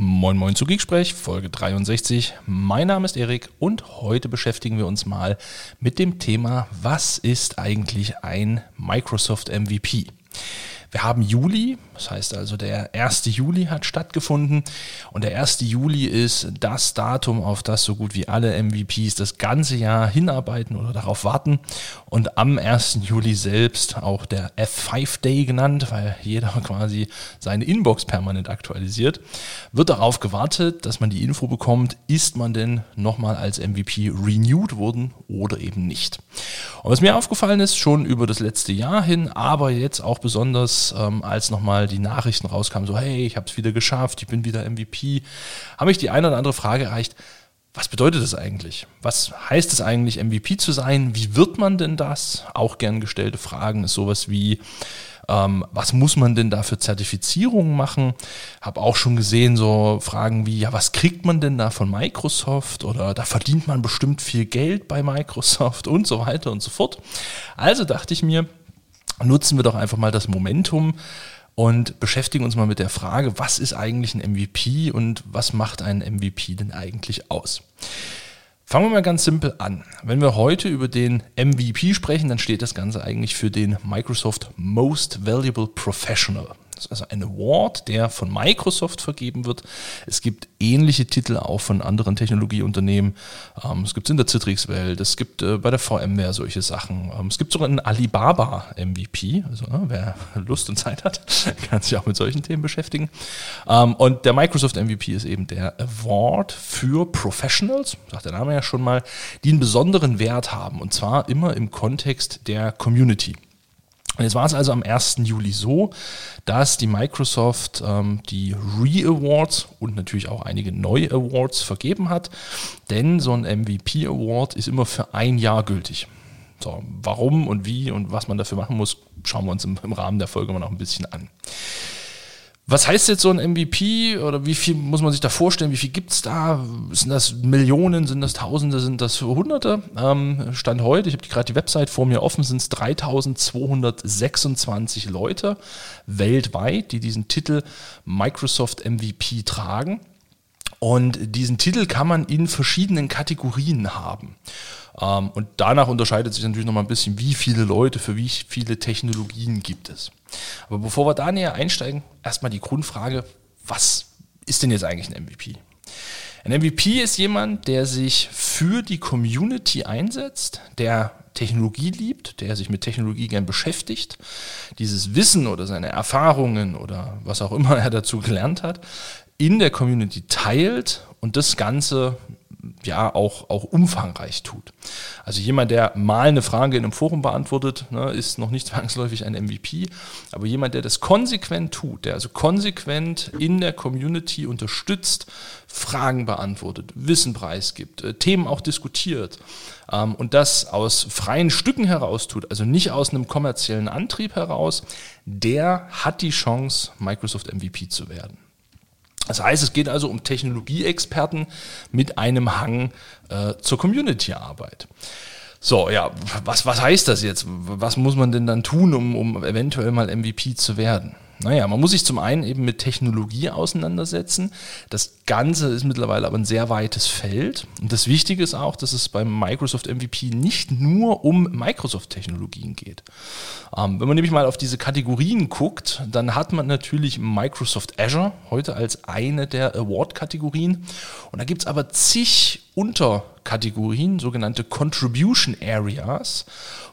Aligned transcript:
Moin 0.00 0.36
Moin 0.36 0.54
zu 0.54 0.64
Geeksprech, 0.64 1.12
Folge 1.12 1.50
63. 1.50 2.34
Mein 2.46 2.86
Name 2.86 3.04
ist 3.04 3.16
Erik 3.16 3.48
und 3.58 4.00
heute 4.00 4.28
beschäftigen 4.28 4.78
wir 4.78 4.86
uns 4.86 5.06
mal 5.06 5.36
mit 5.80 5.98
dem 5.98 6.20
Thema, 6.20 6.68
was 6.70 7.18
ist 7.18 7.58
eigentlich 7.58 8.18
ein 8.18 8.62
Microsoft 8.76 9.48
MVP? 9.48 10.06
Wir 10.90 11.02
haben 11.02 11.20
Juli, 11.20 11.76
das 11.92 12.10
heißt 12.10 12.34
also 12.34 12.56
der 12.56 12.94
1. 12.94 13.26
Juli 13.36 13.66
hat 13.66 13.84
stattgefunden 13.84 14.64
und 15.12 15.22
der 15.22 15.38
1. 15.38 15.58
Juli 15.60 16.06
ist 16.06 16.48
das 16.60 16.94
Datum, 16.94 17.42
auf 17.42 17.62
das 17.62 17.84
so 17.84 17.94
gut 17.94 18.14
wie 18.14 18.26
alle 18.26 18.62
MVPs 18.62 19.14
das 19.14 19.36
ganze 19.36 19.76
Jahr 19.76 20.08
hinarbeiten 20.08 20.76
oder 20.76 20.94
darauf 20.94 21.24
warten 21.24 21.60
und 22.06 22.38
am 22.38 22.58
1. 22.58 23.00
Juli 23.02 23.34
selbst 23.34 23.98
auch 23.98 24.24
der 24.24 24.50
F5 24.56 25.20
Day 25.20 25.44
genannt, 25.44 25.88
weil 25.90 26.16
jeder 26.22 26.48
quasi 26.64 27.08
seine 27.38 27.64
Inbox 27.64 28.06
permanent 28.06 28.48
aktualisiert, 28.48 29.20
wird 29.72 29.90
darauf 29.90 30.20
gewartet, 30.20 30.86
dass 30.86 31.00
man 31.00 31.10
die 31.10 31.22
Info 31.22 31.48
bekommt, 31.48 31.98
ist 32.06 32.34
man 32.34 32.54
denn 32.54 32.80
nochmal 32.96 33.36
als 33.36 33.58
MVP 33.58 34.08
renewed 34.08 34.76
worden 34.78 35.12
oder 35.28 35.58
eben 35.58 35.86
nicht. 35.86 36.20
Und 36.82 36.92
was 36.92 37.02
mir 37.02 37.14
aufgefallen 37.14 37.60
ist, 37.60 37.76
schon 37.76 38.06
über 38.06 38.26
das 38.26 38.40
letzte 38.40 38.72
Jahr 38.72 39.02
hin, 39.02 39.28
aber 39.28 39.70
jetzt 39.70 40.00
auch 40.00 40.18
besonders 40.18 40.77
ähm, 40.96 41.22
als 41.22 41.50
nochmal 41.50 41.86
die 41.86 41.98
Nachrichten 41.98 42.46
rauskamen, 42.46 42.86
so 42.86 42.98
hey, 42.98 43.26
ich 43.26 43.36
habe 43.36 43.46
es 43.48 43.56
wieder 43.56 43.72
geschafft, 43.72 44.22
ich 44.22 44.28
bin 44.28 44.44
wieder 44.44 44.68
MVP, 44.68 45.22
habe 45.76 45.90
ich 45.90 45.98
die 45.98 46.10
eine 46.10 46.28
oder 46.28 46.36
andere 46.36 46.54
Frage 46.54 46.84
erreicht, 46.84 47.14
was 47.74 47.88
bedeutet 47.88 48.22
das 48.22 48.34
eigentlich? 48.34 48.86
Was 49.02 49.32
heißt 49.50 49.72
es 49.72 49.80
eigentlich, 49.80 50.22
MVP 50.22 50.56
zu 50.56 50.72
sein? 50.72 51.14
Wie 51.14 51.36
wird 51.36 51.58
man 51.58 51.78
denn 51.78 51.96
das? 51.96 52.44
Auch 52.54 52.78
gern 52.78 53.00
gestellte 53.00 53.38
Fragen 53.38 53.84
ist 53.84 53.94
sowas 53.94 54.28
wie, 54.28 54.58
ähm, 55.28 55.64
was 55.72 55.92
muss 55.92 56.16
man 56.16 56.34
denn 56.34 56.50
da 56.50 56.62
für 56.62 56.78
Zertifizierungen 56.78 57.76
machen? 57.76 58.14
Habe 58.62 58.80
auch 58.80 58.96
schon 58.96 59.14
gesehen, 59.14 59.56
so 59.56 59.98
Fragen 60.00 60.46
wie, 60.46 60.58
ja, 60.58 60.72
was 60.72 60.92
kriegt 60.92 61.26
man 61.26 61.40
denn 61.40 61.58
da 61.58 61.70
von 61.70 61.90
Microsoft? 61.90 62.84
Oder 62.84 63.12
da 63.14 63.24
verdient 63.24 63.68
man 63.68 63.82
bestimmt 63.82 64.22
viel 64.22 64.46
Geld 64.46 64.88
bei 64.88 65.02
Microsoft 65.02 65.86
und 65.86 66.06
so 66.06 66.20
weiter 66.20 66.50
und 66.50 66.62
so 66.62 66.70
fort. 66.70 66.98
Also 67.56 67.84
dachte 67.84 68.14
ich 68.14 68.22
mir, 68.22 68.46
nutzen 69.22 69.58
wir 69.58 69.62
doch 69.62 69.74
einfach 69.74 69.98
mal 69.98 70.10
das 70.10 70.28
Momentum 70.28 70.94
und 71.54 71.98
beschäftigen 71.98 72.44
uns 72.44 72.54
mal 72.54 72.66
mit 72.66 72.78
der 72.78 72.88
Frage, 72.88 73.38
was 73.38 73.58
ist 73.58 73.72
eigentlich 73.72 74.14
ein 74.14 74.32
MVP 74.32 74.90
und 74.92 75.24
was 75.26 75.52
macht 75.52 75.82
ein 75.82 75.98
MVP 75.98 76.54
denn 76.54 76.72
eigentlich 76.72 77.30
aus? 77.30 77.62
Fangen 78.64 78.84
wir 78.84 78.90
mal 78.90 79.02
ganz 79.02 79.24
simpel 79.24 79.54
an. 79.58 79.82
Wenn 80.02 80.20
wir 80.20 80.36
heute 80.36 80.68
über 80.68 80.88
den 80.88 81.22
MVP 81.36 81.94
sprechen, 81.94 82.28
dann 82.28 82.38
steht 82.38 82.60
das 82.60 82.74
Ganze 82.74 83.02
eigentlich 83.02 83.34
für 83.34 83.50
den 83.50 83.78
Microsoft 83.82 84.50
Most 84.56 85.24
Valuable 85.24 85.66
Professional. 85.66 86.48
Das 86.78 86.86
ist 86.86 86.92
also 86.92 87.06
ein 87.08 87.22
Award, 87.24 87.88
der 87.88 88.08
von 88.08 88.32
Microsoft 88.32 89.00
vergeben 89.00 89.44
wird. 89.46 89.64
Es 90.06 90.20
gibt 90.20 90.48
ähnliche 90.60 91.06
Titel 91.06 91.36
auch 91.36 91.60
von 91.60 91.82
anderen 91.82 92.14
Technologieunternehmen. 92.14 93.16
Ähm, 93.64 93.82
es 93.82 93.94
gibt 93.94 94.06
es 94.06 94.10
in 94.10 94.16
der 94.16 94.26
Citrix-Welt, 94.26 95.00
es 95.00 95.16
gibt 95.16 95.42
äh, 95.42 95.58
bei 95.58 95.70
der 95.70 95.78
VMware 95.78 96.32
solche 96.32 96.62
Sachen. 96.62 97.10
Ähm, 97.18 97.26
es 97.26 97.38
gibt 97.38 97.52
sogar 97.52 97.68
einen 97.68 97.80
Alibaba 97.80 98.66
MVP. 98.76 99.44
Also 99.48 99.66
ne, 99.66 99.82
wer 99.88 100.14
Lust 100.34 100.68
und 100.68 100.76
Zeit 100.76 101.04
hat, 101.04 101.20
kann 101.68 101.82
sich 101.82 101.96
auch 101.96 102.06
mit 102.06 102.16
solchen 102.16 102.42
Themen 102.42 102.62
beschäftigen. 102.62 103.10
Ähm, 103.66 103.94
und 103.94 104.24
der 104.24 104.32
Microsoft 104.32 104.76
MVP 104.76 105.12
ist 105.12 105.24
eben 105.24 105.48
der 105.48 105.74
Award 105.80 106.52
für 106.52 107.10
Professionals, 107.10 107.96
sagt 108.10 108.24
der 108.24 108.32
Name 108.32 108.54
ja 108.54 108.62
schon 108.62 108.82
mal, 108.82 109.02
die 109.42 109.50
einen 109.50 109.60
besonderen 109.60 110.18
Wert 110.20 110.52
haben. 110.52 110.80
Und 110.80 110.94
zwar 110.94 111.28
immer 111.28 111.56
im 111.56 111.70
Kontext 111.70 112.46
der 112.46 112.70
Community. 112.70 113.34
Und 114.18 114.24
jetzt 114.24 114.34
war 114.34 114.44
es 114.44 114.52
also 114.52 114.72
am 114.72 114.82
1. 114.82 115.18
Juli 115.22 115.52
so, 115.52 115.90
dass 116.44 116.76
die 116.76 116.88
Microsoft 116.88 117.82
ähm, 117.86 118.20
die 118.28 118.52
Re-Awards 118.52 119.68
und 119.78 119.94
natürlich 119.94 120.28
auch 120.28 120.42
einige 120.42 120.72
neue 120.72 121.10
Awards 121.12 121.62
vergeben 121.62 122.08
hat. 122.10 122.28
Denn 122.90 123.20
so 123.20 123.32
ein 123.32 123.42
MVP-Award 123.42 124.54
ist 124.54 124.66
immer 124.66 124.86
für 124.86 125.14
ein 125.14 125.38
Jahr 125.38 125.62
gültig. 125.62 126.08
So, 126.60 126.82
warum 127.00 127.46
und 127.46 127.64
wie 127.64 127.92
und 127.92 128.10
was 128.10 128.26
man 128.26 128.36
dafür 128.36 128.58
machen 128.58 128.76
muss, 128.76 128.96
schauen 129.22 129.44
wir 129.44 129.52
uns 129.52 129.64
im, 129.64 129.78
im 129.82 129.92
Rahmen 129.92 130.18
der 130.18 130.26
Folge 130.26 130.52
mal 130.52 130.58
noch 130.58 130.70
ein 130.70 130.78
bisschen 130.78 131.06
an. 131.06 131.28
Was 132.70 132.86
heißt 132.86 133.08
jetzt 133.08 133.22
so 133.22 133.30
ein 133.30 133.52
MVP 133.52 134.18
oder 134.18 134.44
wie 134.44 134.54
viel 134.54 134.74
muss 134.74 135.00
man 135.00 135.10
sich 135.10 135.22
da 135.22 135.30
vorstellen? 135.30 135.70
Wie 135.70 135.78
viel 135.78 135.88
gibt 135.88 136.10
es 136.10 136.20
da? 136.20 136.62
Sind 136.90 137.08
das 137.08 137.32
Millionen? 137.32 138.06
Sind 138.06 138.20
das 138.20 138.34
Tausende? 138.34 138.78
Sind 138.78 139.00
das 139.00 139.22
Hunderte? 139.22 139.82
Ähm, 139.96 140.52
Stand 140.52 140.82
heute, 140.82 141.08
ich 141.08 141.14
habe 141.14 141.26
gerade 141.26 141.46
die 141.46 141.54
Website 141.54 141.88
vor 141.88 142.04
mir 142.04 142.22
offen, 142.22 142.44
sind 142.44 142.58
es 142.58 142.68
3226 142.68 145.08
Leute 145.08 145.56
weltweit, 146.06 146.92
die 146.92 147.00
diesen 147.00 147.26
Titel 147.26 147.62
Microsoft 148.04 148.84
MVP 148.84 149.44
tragen. 149.44 150.00
Und 150.78 151.34
diesen 151.34 151.56
Titel 151.56 151.86
kann 151.86 152.06
man 152.06 152.26
in 152.26 152.48
verschiedenen 152.48 153.08
Kategorien 153.08 153.94
haben. 153.94 154.36
Ähm, 155.00 155.30
und 155.30 155.48
danach 155.56 155.88
unterscheidet 155.88 156.34
sich 156.34 156.44
natürlich 156.44 156.66
nochmal 156.66 156.84
ein 156.84 156.88
bisschen, 156.88 157.18
wie 157.18 157.32
viele 157.32 157.64
Leute 157.64 157.98
für 157.98 158.16
wie 158.16 158.28
viele 158.28 158.78
Technologien 158.78 159.62
gibt 159.62 159.88
es. 159.88 160.10
Aber 160.68 160.78
bevor 160.78 161.06
wir 161.06 161.14
da 161.14 161.32
näher 161.32 161.54
einsteigen, 161.54 162.02
erstmal 162.22 162.50
die 162.50 162.60
Grundfrage, 162.60 163.24
was 163.64 164.06
ist 164.46 164.62
denn 164.62 164.70
jetzt 164.70 164.84
eigentlich 164.84 165.14
ein 165.14 165.22
MVP? 165.24 165.54
Ein 166.44 166.60
MVP 166.60 167.02
ist 167.02 167.18
jemand, 167.18 167.68
der 167.68 167.86
sich 167.86 168.28
für 168.32 168.82
die 168.82 168.98
Community 168.98 169.84
einsetzt, 169.84 170.60
der 170.78 171.12
Technologie 171.34 171.90
liebt, 171.90 172.40
der 172.40 172.56
sich 172.56 172.68
mit 172.68 172.80
Technologie 172.80 173.28
gern 173.28 173.46
beschäftigt, 173.46 174.18
dieses 174.78 175.14
Wissen 175.14 175.46
oder 175.46 175.66
seine 175.66 175.88
Erfahrungen 175.88 176.74
oder 176.74 177.18
was 177.22 177.42
auch 177.42 177.52
immer 177.52 177.76
er 177.78 177.90
dazu 177.90 178.18
gelernt 178.18 178.62
hat, 178.62 178.80
in 179.36 179.58
der 179.58 179.70
Community 179.70 180.22
teilt 180.22 181.06
und 181.20 181.36
das 181.36 181.56
Ganze 181.56 182.16
ja 182.84 183.14
auch, 183.14 183.50
auch 183.50 183.64
umfangreich 183.64 184.42
tut. 184.42 184.72
Also 185.24 185.40
jemand, 185.40 185.70
der 185.70 185.92
mal 185.94 186.28
eine 186.28 186.42
Frage 186.42 186.76
in 186.76 186.84
einem 186.84 186.92
Forum 186.92 187.22
beantwortet, 187.22 187.86
ne, 187.90 188.10
ist 188.10 188.38
noch 188.38 188.50
nicht 188.50 188.66
zwangsläufig 188.68 189.24
ein 189.24 189.32
MVP, 189.32 189.86
aber 190.32 190.46
jemand, 190.46 190.74
der 190.74 190.82
das 190.82 191.00
konsequent 191.00 191.72
tut, 191.72 192.04
der 192.04 192.14
also 192.14 192.28
konsequent 192.28 193.32
in 193.38 193.60
der 193.60 193.72
Community 193.72 194.46
unterstützt, 194.46 195.26
Fragen 195.66 196.26
beantwortet, 196.26 196.92
Wissen 196.94 197.32
preisgibt, 197.34 198.02
äh, 198.02 198.14
Themen 198.14 198.46
auch 198.46 198.60
diskutiert 198.60 199.38
ähm, 199.92 200.14
und 200.14 200.34
das 200.34 200.66
aus 200.66 201.06
freien 201.08 201.50
Stücken 201.50 201.84
heraus 201.84 202.26
tut, 202.26 202.50
also 202.50 202.64
nicht 202.64 202.90
aus 202.90 203.10
einem 203.10 203.28
kommerziellen 203.28 203.88
Antrieb 203.88 204.34
heraus, 204.34 204.82
der 205.26 205.88
hat 205.90 206.22
die 206.22 206.30
Chance, 206.30 206.92
Microsoft 206.98 207.52
MVP 207.52 207.88
zu 207.88 208.08
werden. 208.08 208.47
Das 209.28 209.42
heißt, 209.42 209.62
es 209.62 209.72
geht 209.72 209.88
also 209.88 210.08
um 210.08 210.24
Technologieexperten 210.24 211.46
mit 211.92 212.18
einem 212.18 212.60
Hang 212.60 212.92
äh, 213.28 213.54
zur 213.60 213.78
Community-Arbeit. 213.78 214.88
So, 215.60 215.90
ja, 215.90 216.10
was, 216.44 216.66
was 216.66 216.80
heißt 216.80 217.08
das 217.08 217.22
jetzt? 217.22 217.44
Was 217.46 217.96
muss 217.96 218.16
man 218.16 218.32
denn 218.32 218.46
dann 218.46 218.62
tun, 218.62 218.94
um, 218.94 219.16
um 219.16 219.44
eventuell 219.44 219.90
mal 219.90 220.14
MVP 220.14 220.54
zu 220.54 220.76
werden? 220.76 221.14
Naja, 221.40 221.68
man 221.68 221.78
muss 221.78 221.92
sich 221.92 222.04
zum 222.04 222.18
einen 222.18 222.42
eben 222.42 222.64
mit 222.64 222.78
Technologie 222.78 223.50
auseinandersetzen. 223.50 224.52
Das 224.90 225.18
Ganze 225.26 225.68
ist 225.68 225.84
mittlerweile 225.84 226.26
aber 226.26 226.36
ein 226.36 226.44
sehr 226.44 226.68
weites 226.68 227.06
Feld. 227.06 227.66
Und 227.80 227.92
das 227.92 228.08
Wichtige 228.08 228.42
ist 228.42 228.54
auch, 228.54 228.74
dass 228.74 228.92
es 228.92 229.08
beim 229.08 229.38
Microsoft 229.38 229.86
MVP 229.86 230.30
nicht 230.30 230.72
nur 230.72 231.24
um 231.24 231.44
Microsoft-Technologien 231.44 232.74
geht. 232.74 233.04
Ähm, 233.76 234.00
wenn 234.00 234.08
man 234.08 234.16
nämlich 234.16 234.32
mal 234.32 234.46
auf 234.46 234.56
diese 234.56 234.78
Kategorien 234.78 235.48
guckt, 235.48 236.02
dann 236.10 236.34
hat 236.34 236.52
man 236.52 236.66
natürlich 236.66 237.18
Microsoft 237.18 238.00
Azure 238.00 238.32
heute 238.50 238.74
als 238.74 239.04
eine 239.04 239.46
der 239.46 239.76
Award-Kategorien. 239.76 240.84
Und 241.30 241.38
da 241.38 241.44
gibt 241.44 241.62
es 241.62 241.66
aber 241.66 241.88
zig 241.90 242.67
Unterkategorien, 242.78 244.20
sogenannte 244.20 244.62
Contribution 244.62 245.56
Areas, 245.60 246.46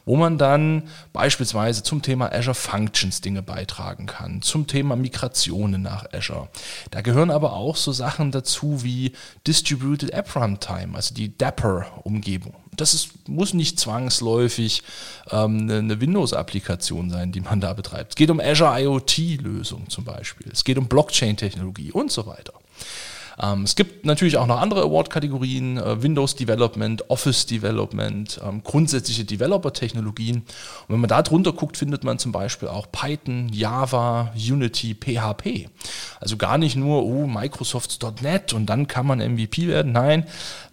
wo 0.03 0.15
man 0.15 0.39
dann 0.39 0.89
beispielsweise 1.13 1.83
zum 1.83 2.01
Thema 2.01 2.31
Azure 2.33 2.55
Functions 2.55 3.21
Dinge 3.21 3.43
beitragen 3.43 4.07
kann, 4.07 4.41
zum 4.41 4.65
Thema 4.65 4.95
Migrationen 4.95 5.83
nach 5.83 6.11
Azure. 6.11 6.49
Da 6.89 7.01
gehören 7.01 7.29
aber 7.29 7.53
auch 7.53 7.75
so 7.75 7.91
Sachen 7.91 8.31
dazu 8.31 8.83
wie 8.83 9.11
Distributed 9.45 10.09
App 10.09 10.35
Runtime, 10.35 10.95
also 10.95 11.13
die 11.13 11.37
Dapper-Umgebung. 11.37 12.55
Das 12.75 12.95
ist, 12.95 13.29
muss 13.29 13.53
nicht 13.53 13.79
zwangsläufig 13.79 14.81
ähm, 15.29 15.69
eine 15.69 16.01
Windows-Applikation 16.01 17.11
sein, 17.11 17.31
die 17.31 17.41
man 17.41 17.61
da 17.61 17.73
betreibt. 17.73 18.13
Es 18.13 18.15
geht 18.15 18.31
um 18.31 18.39
Azure 18.39 18.81
IoT-Lösungen 18.81 19.87
zum 19.91 20.03
Beispiel. 20.03 20.51
Es 20.51 20.63
geht 20.63 20.79
um 20.79 20.87
Blockchain-Technologie 20.87 21.91
und 21.91 22.11
so 22.11 22.25
weiter. 22.25 22.53
Ähm, 23.41 23.63
es 23.63 23.75
gibt 23.75 24.05
natürlich 24.05 24.37
auch 24.37 24.47
noch 24.47 24.59
andere 24.59 24.81
Award-Kategorien, 24.83 25.77
äh, 25.77 26.01
Windows 26.01 26.35
Development, 26.35 27.09
Office 27.09 27.45
Development, 27.45 28.39
ähm, 28.43 28.63
grundsätzliche 28.63 29.25
Developer-Technologien. 29.25 30.37
Und 30.37 30.45
wenn 30.87 30.99
man 30.99 31.09
da 31.09 31.21
drunter 31.21 31.53
guckt, 31.53 31.77
findet 31.77 32.03
man 32.03 32.19
zum 32.19 32.31
Beispiel 32.31 32.67
auch 32.67 32.87
Python, 32.91 33.49
Java, 33.51 34.31
Unity, 34.35 34.95
PHP. 34.95 35.69
Also 36.19 36.37
gar 36.37 36.57
nicht 36.57 36.75
nur, 36.75 37.05
oh, 37.05 37.27
Microsoft.net 37.27 38.53
und 38.53 38.67
dann 38.67 38.87
kann 38.87 39.05
man 39.05 39.19
MVP 39.19 39.67
werden. 39.67 39.91
Nein, 39.91 40.25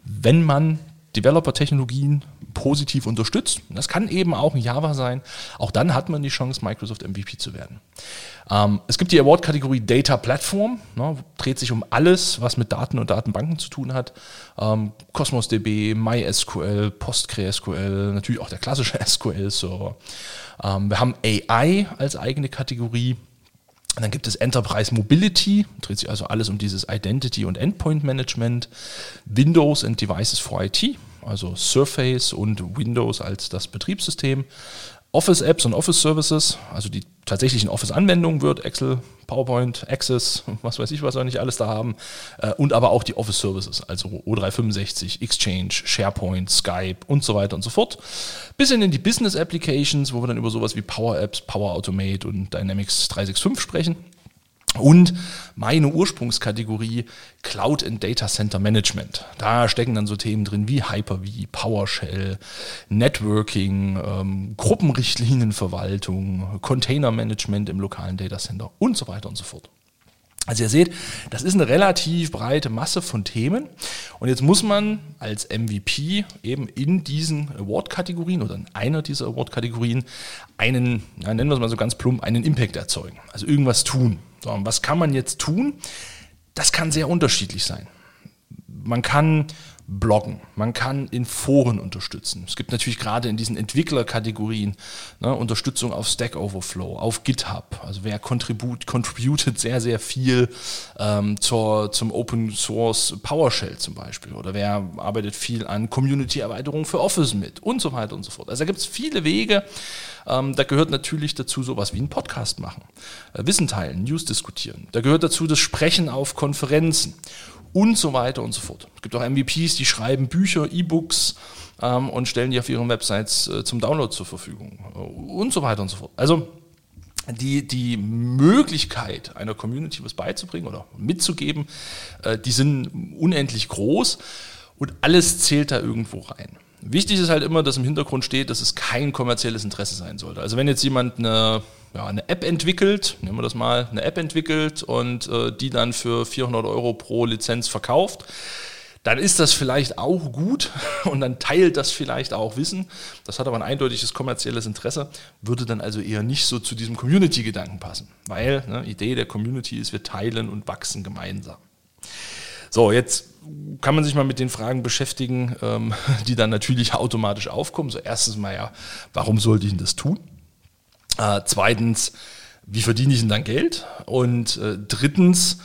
wenn 0.05 0.45
man 0.45 0.79
Developer-Technologien 1.17 2.25
positiv 2.55 3.07
unterstützt. 3.07 3.61
Das 3.69 3.89
kann 3.89 4.09
eben 4.09 4.35
auch 4.35 4.55
ein 4.55 4.61
Java 4.61 4.95
sein. 4.95 5.23
Auch 5.59 5.71
dann 5.71 5.95
hat 5.95 6.09
man 6.09 6.23
die 6.23 6.29
Chance, 6.29 6.65
Microsoft 6.65 7.07
MVP 7.07 7.37
zu 7.39 7.55
werden. 7.55 7.81
Ähm, 8.51 8.81
es 8.87 8.99
gibt 8.99 9.13
die 9.13 9.21
Award-Kategorie 9.21 9.81
Data 9.81 10.17
Platform, 10.17 10.81
ne, 10.97 11.17
dreht 11.37 11.59
sich 11.59 11.73
um 11.73 11.85
alles, 11.91 12.41
was 12.41 12.57
mit 12.57 12.73
Daten 12.73 12.99
und 12.99 13.11
Datenbanken 13.11 13.59
zu 13.59 13.69
tun 13.69 13.93
hat. 13.93 14.13
Ähm, 14.59 14.93
Cosmos 15.13 15.49
DB, 15.49 15.95
MySQL, 15.95 16.91
PostgreSQL, 16.91 18.13
natürlich 18.15 18.41
auch 18.41 18.49
der 18.49 18.59
klassische 18.59 18.99
SQL-Server. 19.07 19.97
Ähm, 20.63 20.89
wir 20.89 21.01
haben 21.01 21.15
AI 21.25 21.87
als 21.99 22.17
eigene 22.17 22.49
Kategorie. 22.49 23.17
Dann 23.97 24.11
gibt 24.11 24.27
es 24.27 24.37
Enterprise 24.37 24.95
Mobility, 24.95 25.67
dreht 25.83 25.99
sich 25.99 26.09
also 26.09 26.25
alles 26.27 26.49
um 26.49 26.57
dieses 26.57 26.87
Identity 26.91 27.45
und 27.45 27.59
Endpoint 27.59 28.03
Management, 28.03 28.69
Windows 29.27 29.85
and 29.85 30.01
Devices 30.01 30.39
for 30.39 30.63
IT, 30.63 30.97
also 31.21 31.55
Surface 31.57 32.33
und 32.33 32.77
Windows 32.77 33.21
als 33.21 33.51
das 33.51 33.69
Betriebssystem, 33.69 34.45
Office-Apps 35.13 35.67
und 35.67 35.75
Office-Services, 35.75 36.57
also 36.73 36.89
die 36.89 37.03
tatsächlichen 37.33 37.71
Office-Anwendungen 37.71 38.43
wird 38.43 38.65
Excel, 38.65 38.99
PowerPoint, 39.27 39.89
Access, 39.89 40.45
was 40.63 40.79
weiß 40.79 40.91
ich, 40.91 41.03
was 41.03 41.15
wir 41.15 41.25
nicht 41.25 41.41
alles 41.41 41.57
da 41.57 41.67
haben, 41.67 41.97
äh, 42.39 42.53
und 42.55 42.73
aber 42.73 42.91
auch 42.91 43.03
die 43.03 43.17
Office-Services, 43.17 43.83
also 43.89 44.09
O365, 44.27 45.23
Exchange, 45.23 45.71
SharePoint, 45.71 46.51
Skype 46.51 46.99
und 47.07 47.25
so 47.25 47.35
weiter 47.35 47.57
und 47.57 47.63
so 47.63 47.71
fort. 47.71 47.99
Bis 48.57 48.71
hin 48.71 48.83
in 48.83 48.91
die 48.91 48.99
Business-Applications, 48.99 50.13
wo 50.13 50.23
wir 50.23 50.27
dann 50.27 50.37
über 50.37 50.51
sowas 50.51 50.77
wie 50.77 50.83
Power-Apps, 50.83 51.43
Power 51.43 51.73
Automate 51.73 52.29
und 52.29 52.53
Dynamics 52.53 53.09
365 53.09 53.61
sprechen. 53.61 53.97
Und 54.79 55.13
meine 55.55 55.89
Ursprungskategorie 55.89 57.05
Cloud 57.43 57.85
and 57.85 58.03
Data 58.03 58.27
Center 58.27 58.59
Management. 58.59 59.27
Da 59.37 59.69
stecken 59.69 59.95
dann 59.95 60.07
so 60.07 60.17
Themen 60.17 60.45
drin 60.45 60.67
wie 60.67 60.83
Hyper-V, 60.83 61.47
PowerShell, 61.53 62.39
Networking, 62.89 63.99
ähm, 64.03 64.55
Gruppenrichtlinienverwaltung, 64.57 66.59
Container-Management 66.63 67.69
im 67.69 67.81
lokalen 67.81 68.17
Data 68.17 68.39
Center 68.39 68.71
und 68.79 68.97
so 68.97 69.09
weiter 69.09 69.29
und 69.29 69.37
so 69.37 69.45
fort. 69.45 69.69
Also 70.47 70.65
ihr 70.65 70.69
seht, 70.69 70.93
das 71.31 71.43
ist 71.43 71.55
eine 71.55 71.69
relativ 71.69 72.33
breite 72.33 72.69
Masse 72.69 73.01
von 73.01 73.23
Themen. 73.23 73.69
Und 74.19 74.29
jetzt 74.29 74.43
muss 74.43 74.65
man 74.65 74.99
als 75.21 75.49
MVP 75.49 76.25
eben 76.43 76.67
in 76.67 77.05
diesen 77.05 77.51
Award-Kategorien 77.57 78.43
oder 78.43 78.57
in 78.57 78.67
einer 78.73 79.03
dieser 79.03 79.27
Award-Kategorien 79.27 80.05
einen, 80.57 81.05
ja, 81.23 81.33
nennen 81.33 81.49
wir 81.49 81.55
es 81.55 81.61
mal 81.61 81.69
so 81.69 81.77
ganz 81.77 81.95
plump, 81.95 82.25
einen 82.25 82.43
Impact 82.43 82.75
erzeugen. 82.75 83.19
Also 83.33 83.47
irgendwas 83.47 83.85
tun. 83.85 84.19
So, 84.43 84.51
und 84.51 84.67
was 84.67 84.83
kann 84.83 84.99
man 84.99 85.15
jetzt 85.15 85.39
tun? 85.39 85.75
Das 86.55 86.73
kann 86.73 86.93
sehr 86.93 87.09
unterschiedlich 87.09 87.65
sein. 87.65 87.87
Man 88.67 89.03
kann 89.03 89.47
bloggen, 89.87 90.41
man 90.57 90.73
kann 90.73 91.09
in 91.09 91.25
Foren 91.25 91.79
unterstützen. 91.79 92.45
Es 92.47 92.57
gibt 92.57 92.73
natürlich 92.73 92.99
gerade 92.99 93.29
in 93.29 93.37
diesen 93.37 93.57
Entwicklerkategorien 93.57 94.75
ne, 95.21 95.35
Unterstützung 95.35 95.93
auf 95.93 96.09
Stack 96.09 96.37
Overflow, 96.37 96.97
auf 96.97 97.25
GitHub. 97.25 97.81
Also 97.85 98.01
wer 98.03 98.19
contribut, 98.19 98.87
contributet 98.87 99.59
sehr, 99.59 99.81
sehr 99.81 99.99
viel 99.99 100.49
ähm, 100.99 101.41
zur, 101.41 101.93
zum 101.93 102.11
Open 102.13 102.53
Source 102.53 103.17
PowerShell 103.23 103.77
zum 103.79 103.95
Beispiel. 103.95 104.33
Oder 104.33 104.55
wer 104.55 104.89
arbeitet 104.97 105.37
viel 105.37 105.67
an 105.67 105.91
Community-Erweiterungen 105.91 106.85
für 106.85 107.01
Office 107.01 107.35
mit 107.35 107.61
und 107.61 107.83
so 107.83 107.93
weiter 107.93 108.15
und 108.15 108.25
so 108.25 108.31
fort. 108.31 108.49
Also 108.49 108.61
da 108.61 108.67
gibt 108.67 108.79
es 108.79 108.87
viele 108.87 109.25
Wege, 109.25 109.65
ähm, 110.27 110.55
da 110.55 110.65
gehört 110.65 110.91
natürlich 110.91 111.35
dazu 111.35 111.63
sowas 111.63 111.95
wie 111.95 112.01
ein 112.01 112.09
Podcast 112.09 112.61
machen, 112.61 112.83
äh, 113.35 113.45
Wissen 113.47 113.69
teilen, 113.69 114.05
News 114.05 114.25
diskutieren. 114.25 114.89
Da 114.93 115.01
gehört 115.01 115.23
dazu 115.23 115.47
das 115.47 115.59
Sprechen 115.59 116.09
auf 116.09 116.35
Konferenzen 116.35 117.15
und 117.73 117.97
so 117.97 118.13
weiter 118.13 118.43
und 118.43 118.53
so 118.53 118.61
fort. 118.61 118.89
Es 118.97 119.03
gibt 119.03 119.15
auch 119.15 119.29
MVPs, 119.29 119.77
die 119.77 119.87
schreiben 119.87 120.29
Bücher, 120.29 120.71
E-Books 120.71 121.37
ähm, 121.81 122.11
und 122.11 122.29
stellen 122.29 122.51
die 122.51 122.59
auf 122.59 122.69
ihren 122.69 122.89
Websites 122.89 123.49
äh, 123.49 123.65
zum 123.65 123.81
Download 123.81 124.15
zur 124.15 124.27
Verfügung 124.27 124.79
äh, 124.95 124.99
und 124.99 125.53
so 125.53 125.63
weiter 125.63 125.83
und 125.83 125.89
so 125.89 125.97
fort. 125.97 126.11
Also 126.17 126.49
die, 127.29 127.67
die 127.67 127.97
Möglichkeit 127.97 129.37
einer 129.37 129.55
Community 129.55 130.05
was 130.05 130.15
beizubringen 130.15 130.67
oder 130.67 130.87
mitzugeben, 130.97 131.67
äh, 132.23 132.39
die 132.39 132.53
sind 132.53 133.17
unendlich 133.19 133.69
groß 133.69 134.19
und 134.77 134.95
alles 135.01 135.39
zählt 135.39 135.71
da 135.71 135.79
irgendwo 135.81 136.21
rein. 136.21 136.57
Wichtig 136.85 137.21
ist 137.21 137.31
halt 137.31 137.45
immer, 137.45 137.63
dass 137.63 137.77
im 137.77 137.85
Hintergrund 137.85 138.25
steht, 138.25 138.51
dass 138.51 138.61
es 138.61 138.75
kein 138.75 139.13
kommerzielles 139.13 139.63
Interesse 139.63 139.95
sein 139.95 140.19
sollte. 140.19 140.41
Also 140.41 140.57
wenn 140.57 140.67
jetzt 140.67 140.83
jemand 140.83 141.19
eine, 141.19 141.63
ja, 141.95 142.07
eine 142.07 142.29
App 142.29 142.43
entwickelt, 142.43 143.17
nehmen 143.21 143.39
wir 143.39 143.43
das 143.43 143.55
mal, 143.55 143.87
eine 143.91 144.03
App 144.03 144.19
entwickelt 144.19 144.83
und 144.83 145.29
äh, 145.29 145.53
die 145.53 145.71
dann 145.71 145.93
für 145.93 146.27
400 146.27 146.65
Euro 146.65 146.93
pro 146.95 147.25
Lizenz 147.25 147.69
verkauft, 147.69 148.25
dann 149.05 149.19
ist 149.19 149.39
das 149.39 149.53
vielleicht 149.53 149.99
auch 149.99 150.33
gut 150.33 150.71
und 151.05 151.21
dann 151.21 151.39
teilt 151.39 151.77
das 151.77 151.93
vielleicht 151.93 152.33
auch 152.35 152.57
Wissen. 152.57 152.89
Das 153.25 153.39
hat 153.39 153.47
aber 153.47 153.57
ein 153.57 153.63
eindeutiges 153.63 154.13
kommerzielles 154.13 154.67
Interesse, 154.67 155.09
würde 155.41 155.65
dann 155.65 155.81
also 155.81 156.01
eher 156.01 156.25
nicht 156.25 156.47
so 156.47 156.59
zu 156.59 156.75
diesem 156.75 156.97
Community-Gedanken 156.97 157.79
passen, 157.79 158.09
weil 158.27 158.65
ne, 158.67 158.85
Idee 158.87 159.15
der 159.15 159.27
Community 159.27 159.79
ist, 159.79 159.93
wir 159.93 160.03
teilen 160.03 160.49
und 160.49 160.67
wachsen 160.67 161.05
gemeinsam. 161.05 161.59
So, 162.71 162.91
jetzt 162.91 163.32
kann 163.81 163.95
man 163.95 164.05
sich 164.05 164.15
mal 164.15 164.25
mit 164.25 164.39
den 164.39 164.49
Fragen 164.49 164.83
beschäftigen, 164.83 165.57
ähm, 165.63 165.95
die 166.27 166.37
dann 166.37 166.51
natürlich 166.51 166.95
automatisch 166.95 167.49
aufkommen. 167.49 167.91
So 167.91 167.99
erstens 167.99 168.37
mal 168.37 168.55
ja, 168.55 168.73
warum 169.13 169.39
sollte 169.39 169.67
ich 169.67 169.73
denn 169.73 169.81
das 169.81 169.97
tun? 169.97 170.21
Äh, 171.19 171.41
zweitens, 171.45 172.13
wie 172.67 172.83
verdiene 172.83 173.13
ich 173.13 173.21
denn 173.21 173.29
dann 173.29 173.45
Geld? 173.45 173.87
Und 174.07 174.57
äh, 174.57 174.79
drittens, 174.79 175.59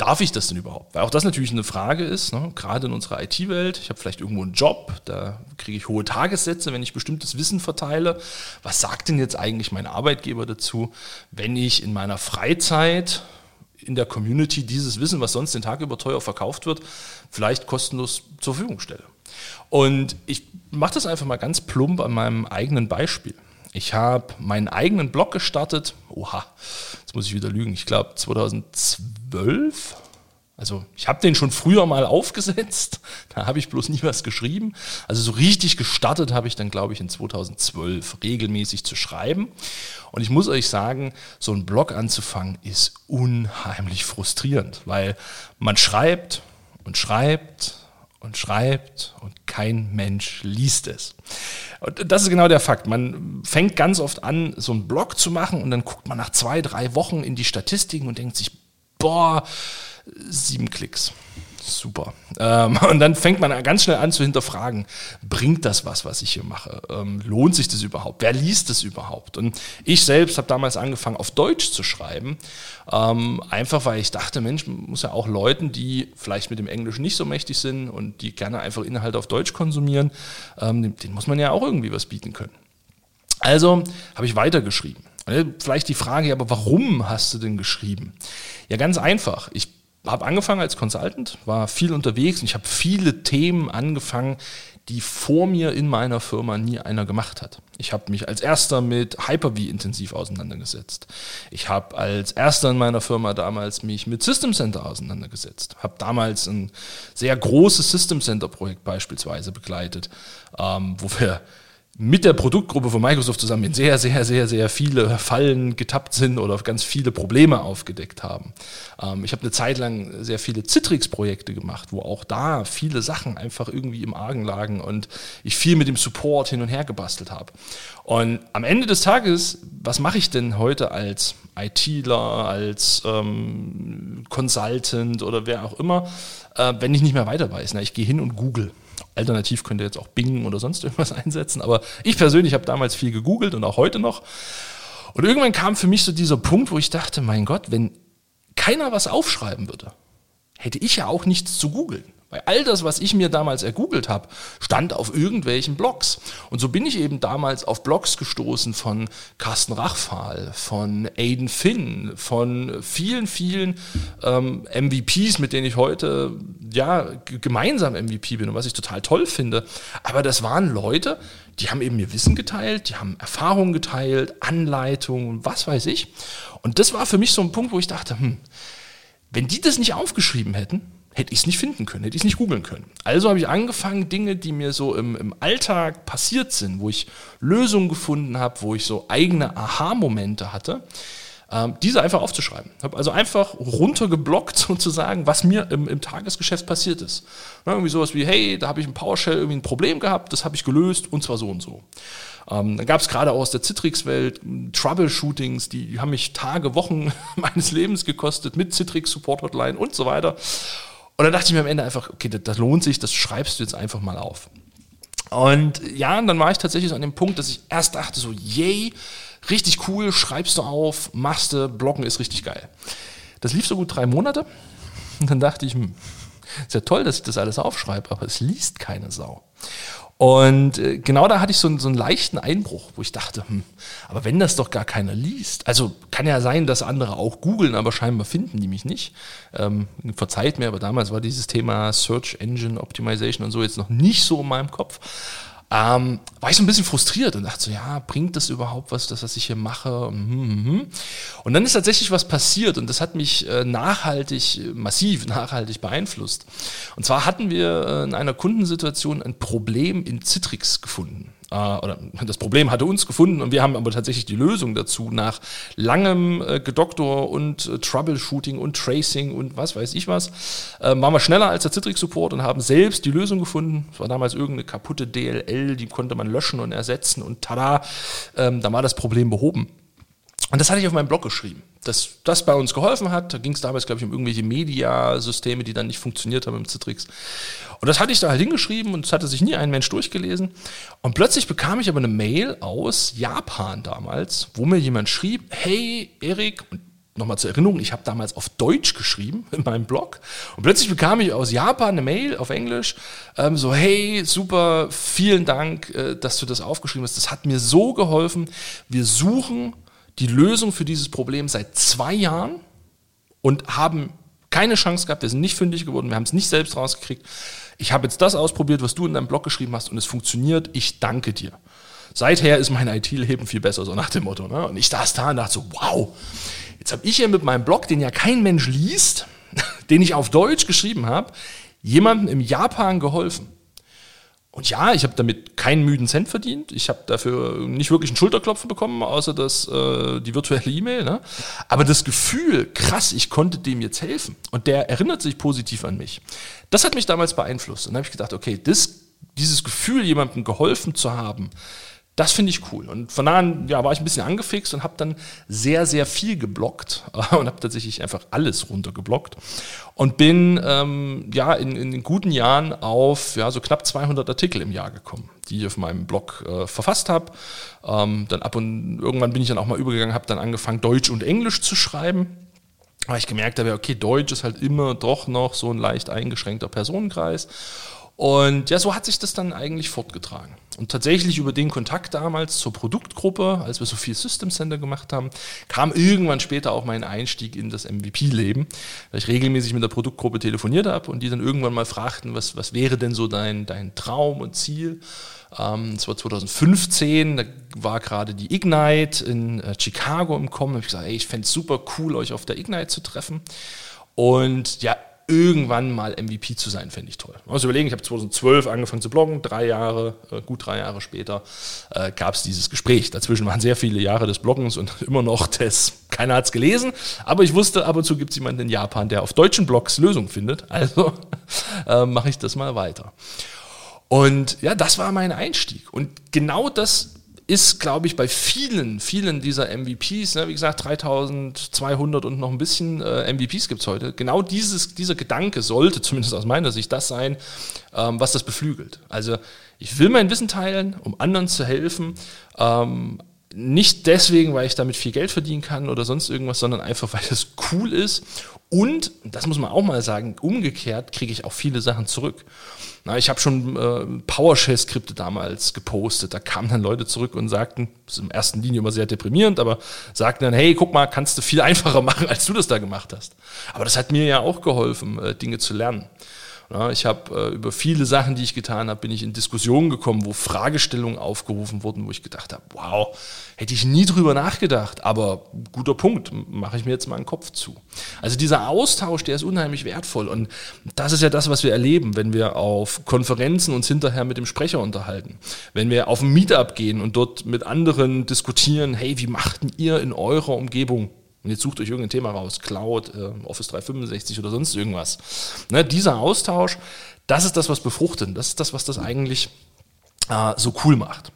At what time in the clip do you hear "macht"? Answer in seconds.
500.96-501.32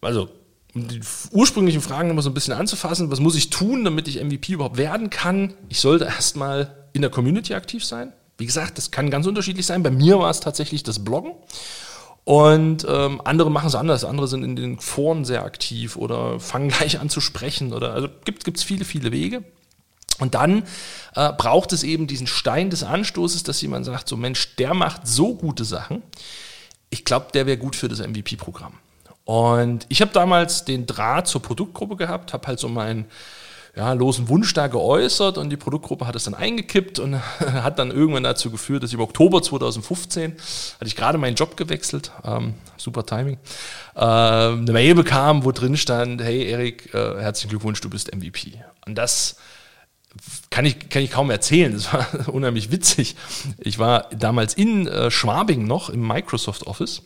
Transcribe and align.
Also, 0.00 0.30
um 0.74 0.88
die 0.88 1.00
ursprünglichen 1.30 1.80
Fragen 1.80 2.10
immer 2.10 2.22
so 2.22 2.30
ein 2.30 2.34
bisschen 2.34 2.54
anzufassen, 2.54 3.10
was 3.10 3.20
muss 3.20 3.36
ich 3.36 3.50
tun, 3.50 3.84
damit 3.84 4.08
ich 4.08 4.22
MVP 4.22 4.54
überhaupt 4.54 4.76
werden 4.76 5.10
kann? 5.10 5.54
Ich 5.68 5.80
sollte 5.80 6.04
erstmal 6.06 6.88
in 6.92 7.02
der 7.02 7.10
Community 7.10 7.54
aktiv 7.54 7.84
sein. 7.84 8.12
Wie 8.38 8.46
gesagt, 8.46 8.78
das 8.78 8.90
kann 8.90 9.10
ganz 9.10 9.26
unterschiedlich 9.26 9.66
sein. 9.66 9.82
Bei 9.82 9.90
mir 9.90 10.18
war 10.18 10.30
es 10.30 10.40
tatsächlich 10.40 10.82
das 10.82 11.04
Bloggen. 11.04 11.32
Und 12.24 12.86
ähm, 12.88 13.20
andere 13.24 13.50
machen 13.50 13.66
es 13.66 13.74
anders. 13.74 14.04
Andere 14.04 14.28
sind 14.28 14.44
in 14.44 14.56
den 14.56 14.80
Foren 14.80 15.24
sehr 15.24 15.44
aktiv 15.44 15.96
oder 15.96 16.40
fangen 16.40 16.68
gleich 16.70 16.98
an 16.98 17.10
zu 17.10 17.20
sprechen. 17.20 17.72
Oder 17.72 17.92
also 17.92 18.08
gibt 18.24 18.56
es 18.56 18.62
viele, 18.62 18.84
viele 18.84 19.12
Wege. 19.12 19.44
Und 20.20 20.34
dann 20.34 20.62
äh, 21.16 21.32
braucht 21.32 21.72
es 21.72 21.82
eben 21.82 22.06
diesen 22.06 22.26
Stein 22.26 22.70
des 22.70 22.84
Anstoßes, 22.84 23.42
dass 23.42 23.60
jemand 23.60 23.84
sagt, 23.84 24.08
so 24.08 24.16
Mensch, 24.16 24.56
der 24.56 24.72
macht 24.72 25.06
so 25.06 25.34
gute 25.34 25.64
Sachen. 25.64 26.02
Ich 26.88 27.04
glaube, 27.04 27.26
der 27.34 27.46
wäre 27.46 27.58
gut 27.58 27.74
für 27.74 27.88
das 27.88 27.98
MVP-Programm. 27.98 28.74
Und 29.24 29.86
ich 29.88 30.00
habe 30.00 30.12
damals 30.12 30.64
den 30.64 30.86
Draht 30.86 31.26
zur 31.26 31.42
Produktgruppe 31.42 31.96
gehabt, 31.96 32.32
habe 32.32 32.46
halt 32.46 32.60
so 32.60 32.68
mein 32.68 33.06
ja, 33.76 33.92
losen 33.92 34.28
Wunsch 34.28 34.52
da 34.54 34.68
geäußert 34.68 35.36
und 35.36 35.50
die 35.50 35.56
Produktgruppe 35.56 36.06
hat 36.06 36.14
es 36.14 36.24
dann 36.24 36.34
eingekippt 36.34 36.98
und 36.98 37.16
hat 37.40 37.78
dann 37.78 37.90
irgendwann 37.90 38.22
dazu 38.22 38.50
geführt, 38.50 38.82
dass 38.82 38.90
ich 38.90 38.94
im 38.94 39.00
Oktober 39.00 39.42
2015, 39.42 40.32
hatte 40.32 40.86
ich 40.86 40.96
gerade 40.96 41.18
meinen 41.18 41.34
Job 41.34 41.56
gewechselt, 41.56 42.12
ähm, 42.24 42.54
super 42.76 43.04
Timing, 43.04 43.38
äh, 43.96 44.00
eine 44.00 44.72
Mail 44.72 44.94
bekam, 44.94 45.44
wo 45.44 45.50
drin 45.50 45.76
stand, 45.76 46.22
hey 46.22 46.48
Erik, 46.48 46.94
äh, 46.94 47.20
herzlichen 47.20 47.50
Glückwunsch, 47.50 47.80
du 47.80 47.90
bist 47.90 48.14
MVP. 48.14 48.62
Und 48.86 48.96
das 48.96 49.36
kann 50.50 50.64
ich, 50.64 50.88
kann 50.88 51.02
ich 51.02 51.10
kaum 51.10 51.30
erzählen, 51.30 51.72
das 51.72 51.92
war 51.92 52.06
unheimlich 52.28 52.70
witzig. 52.70 53.16
Ich 53.58 53.80
war 53.80 54.08
damals 54.10 54.54
in 54.54 54.86
äh, 54.86 55.10
Schwabing 55.10 55.66
noch 55.66 55.90
im 55.90 56.06
Microsoft 56.06 56.68
Office 56.68 57.02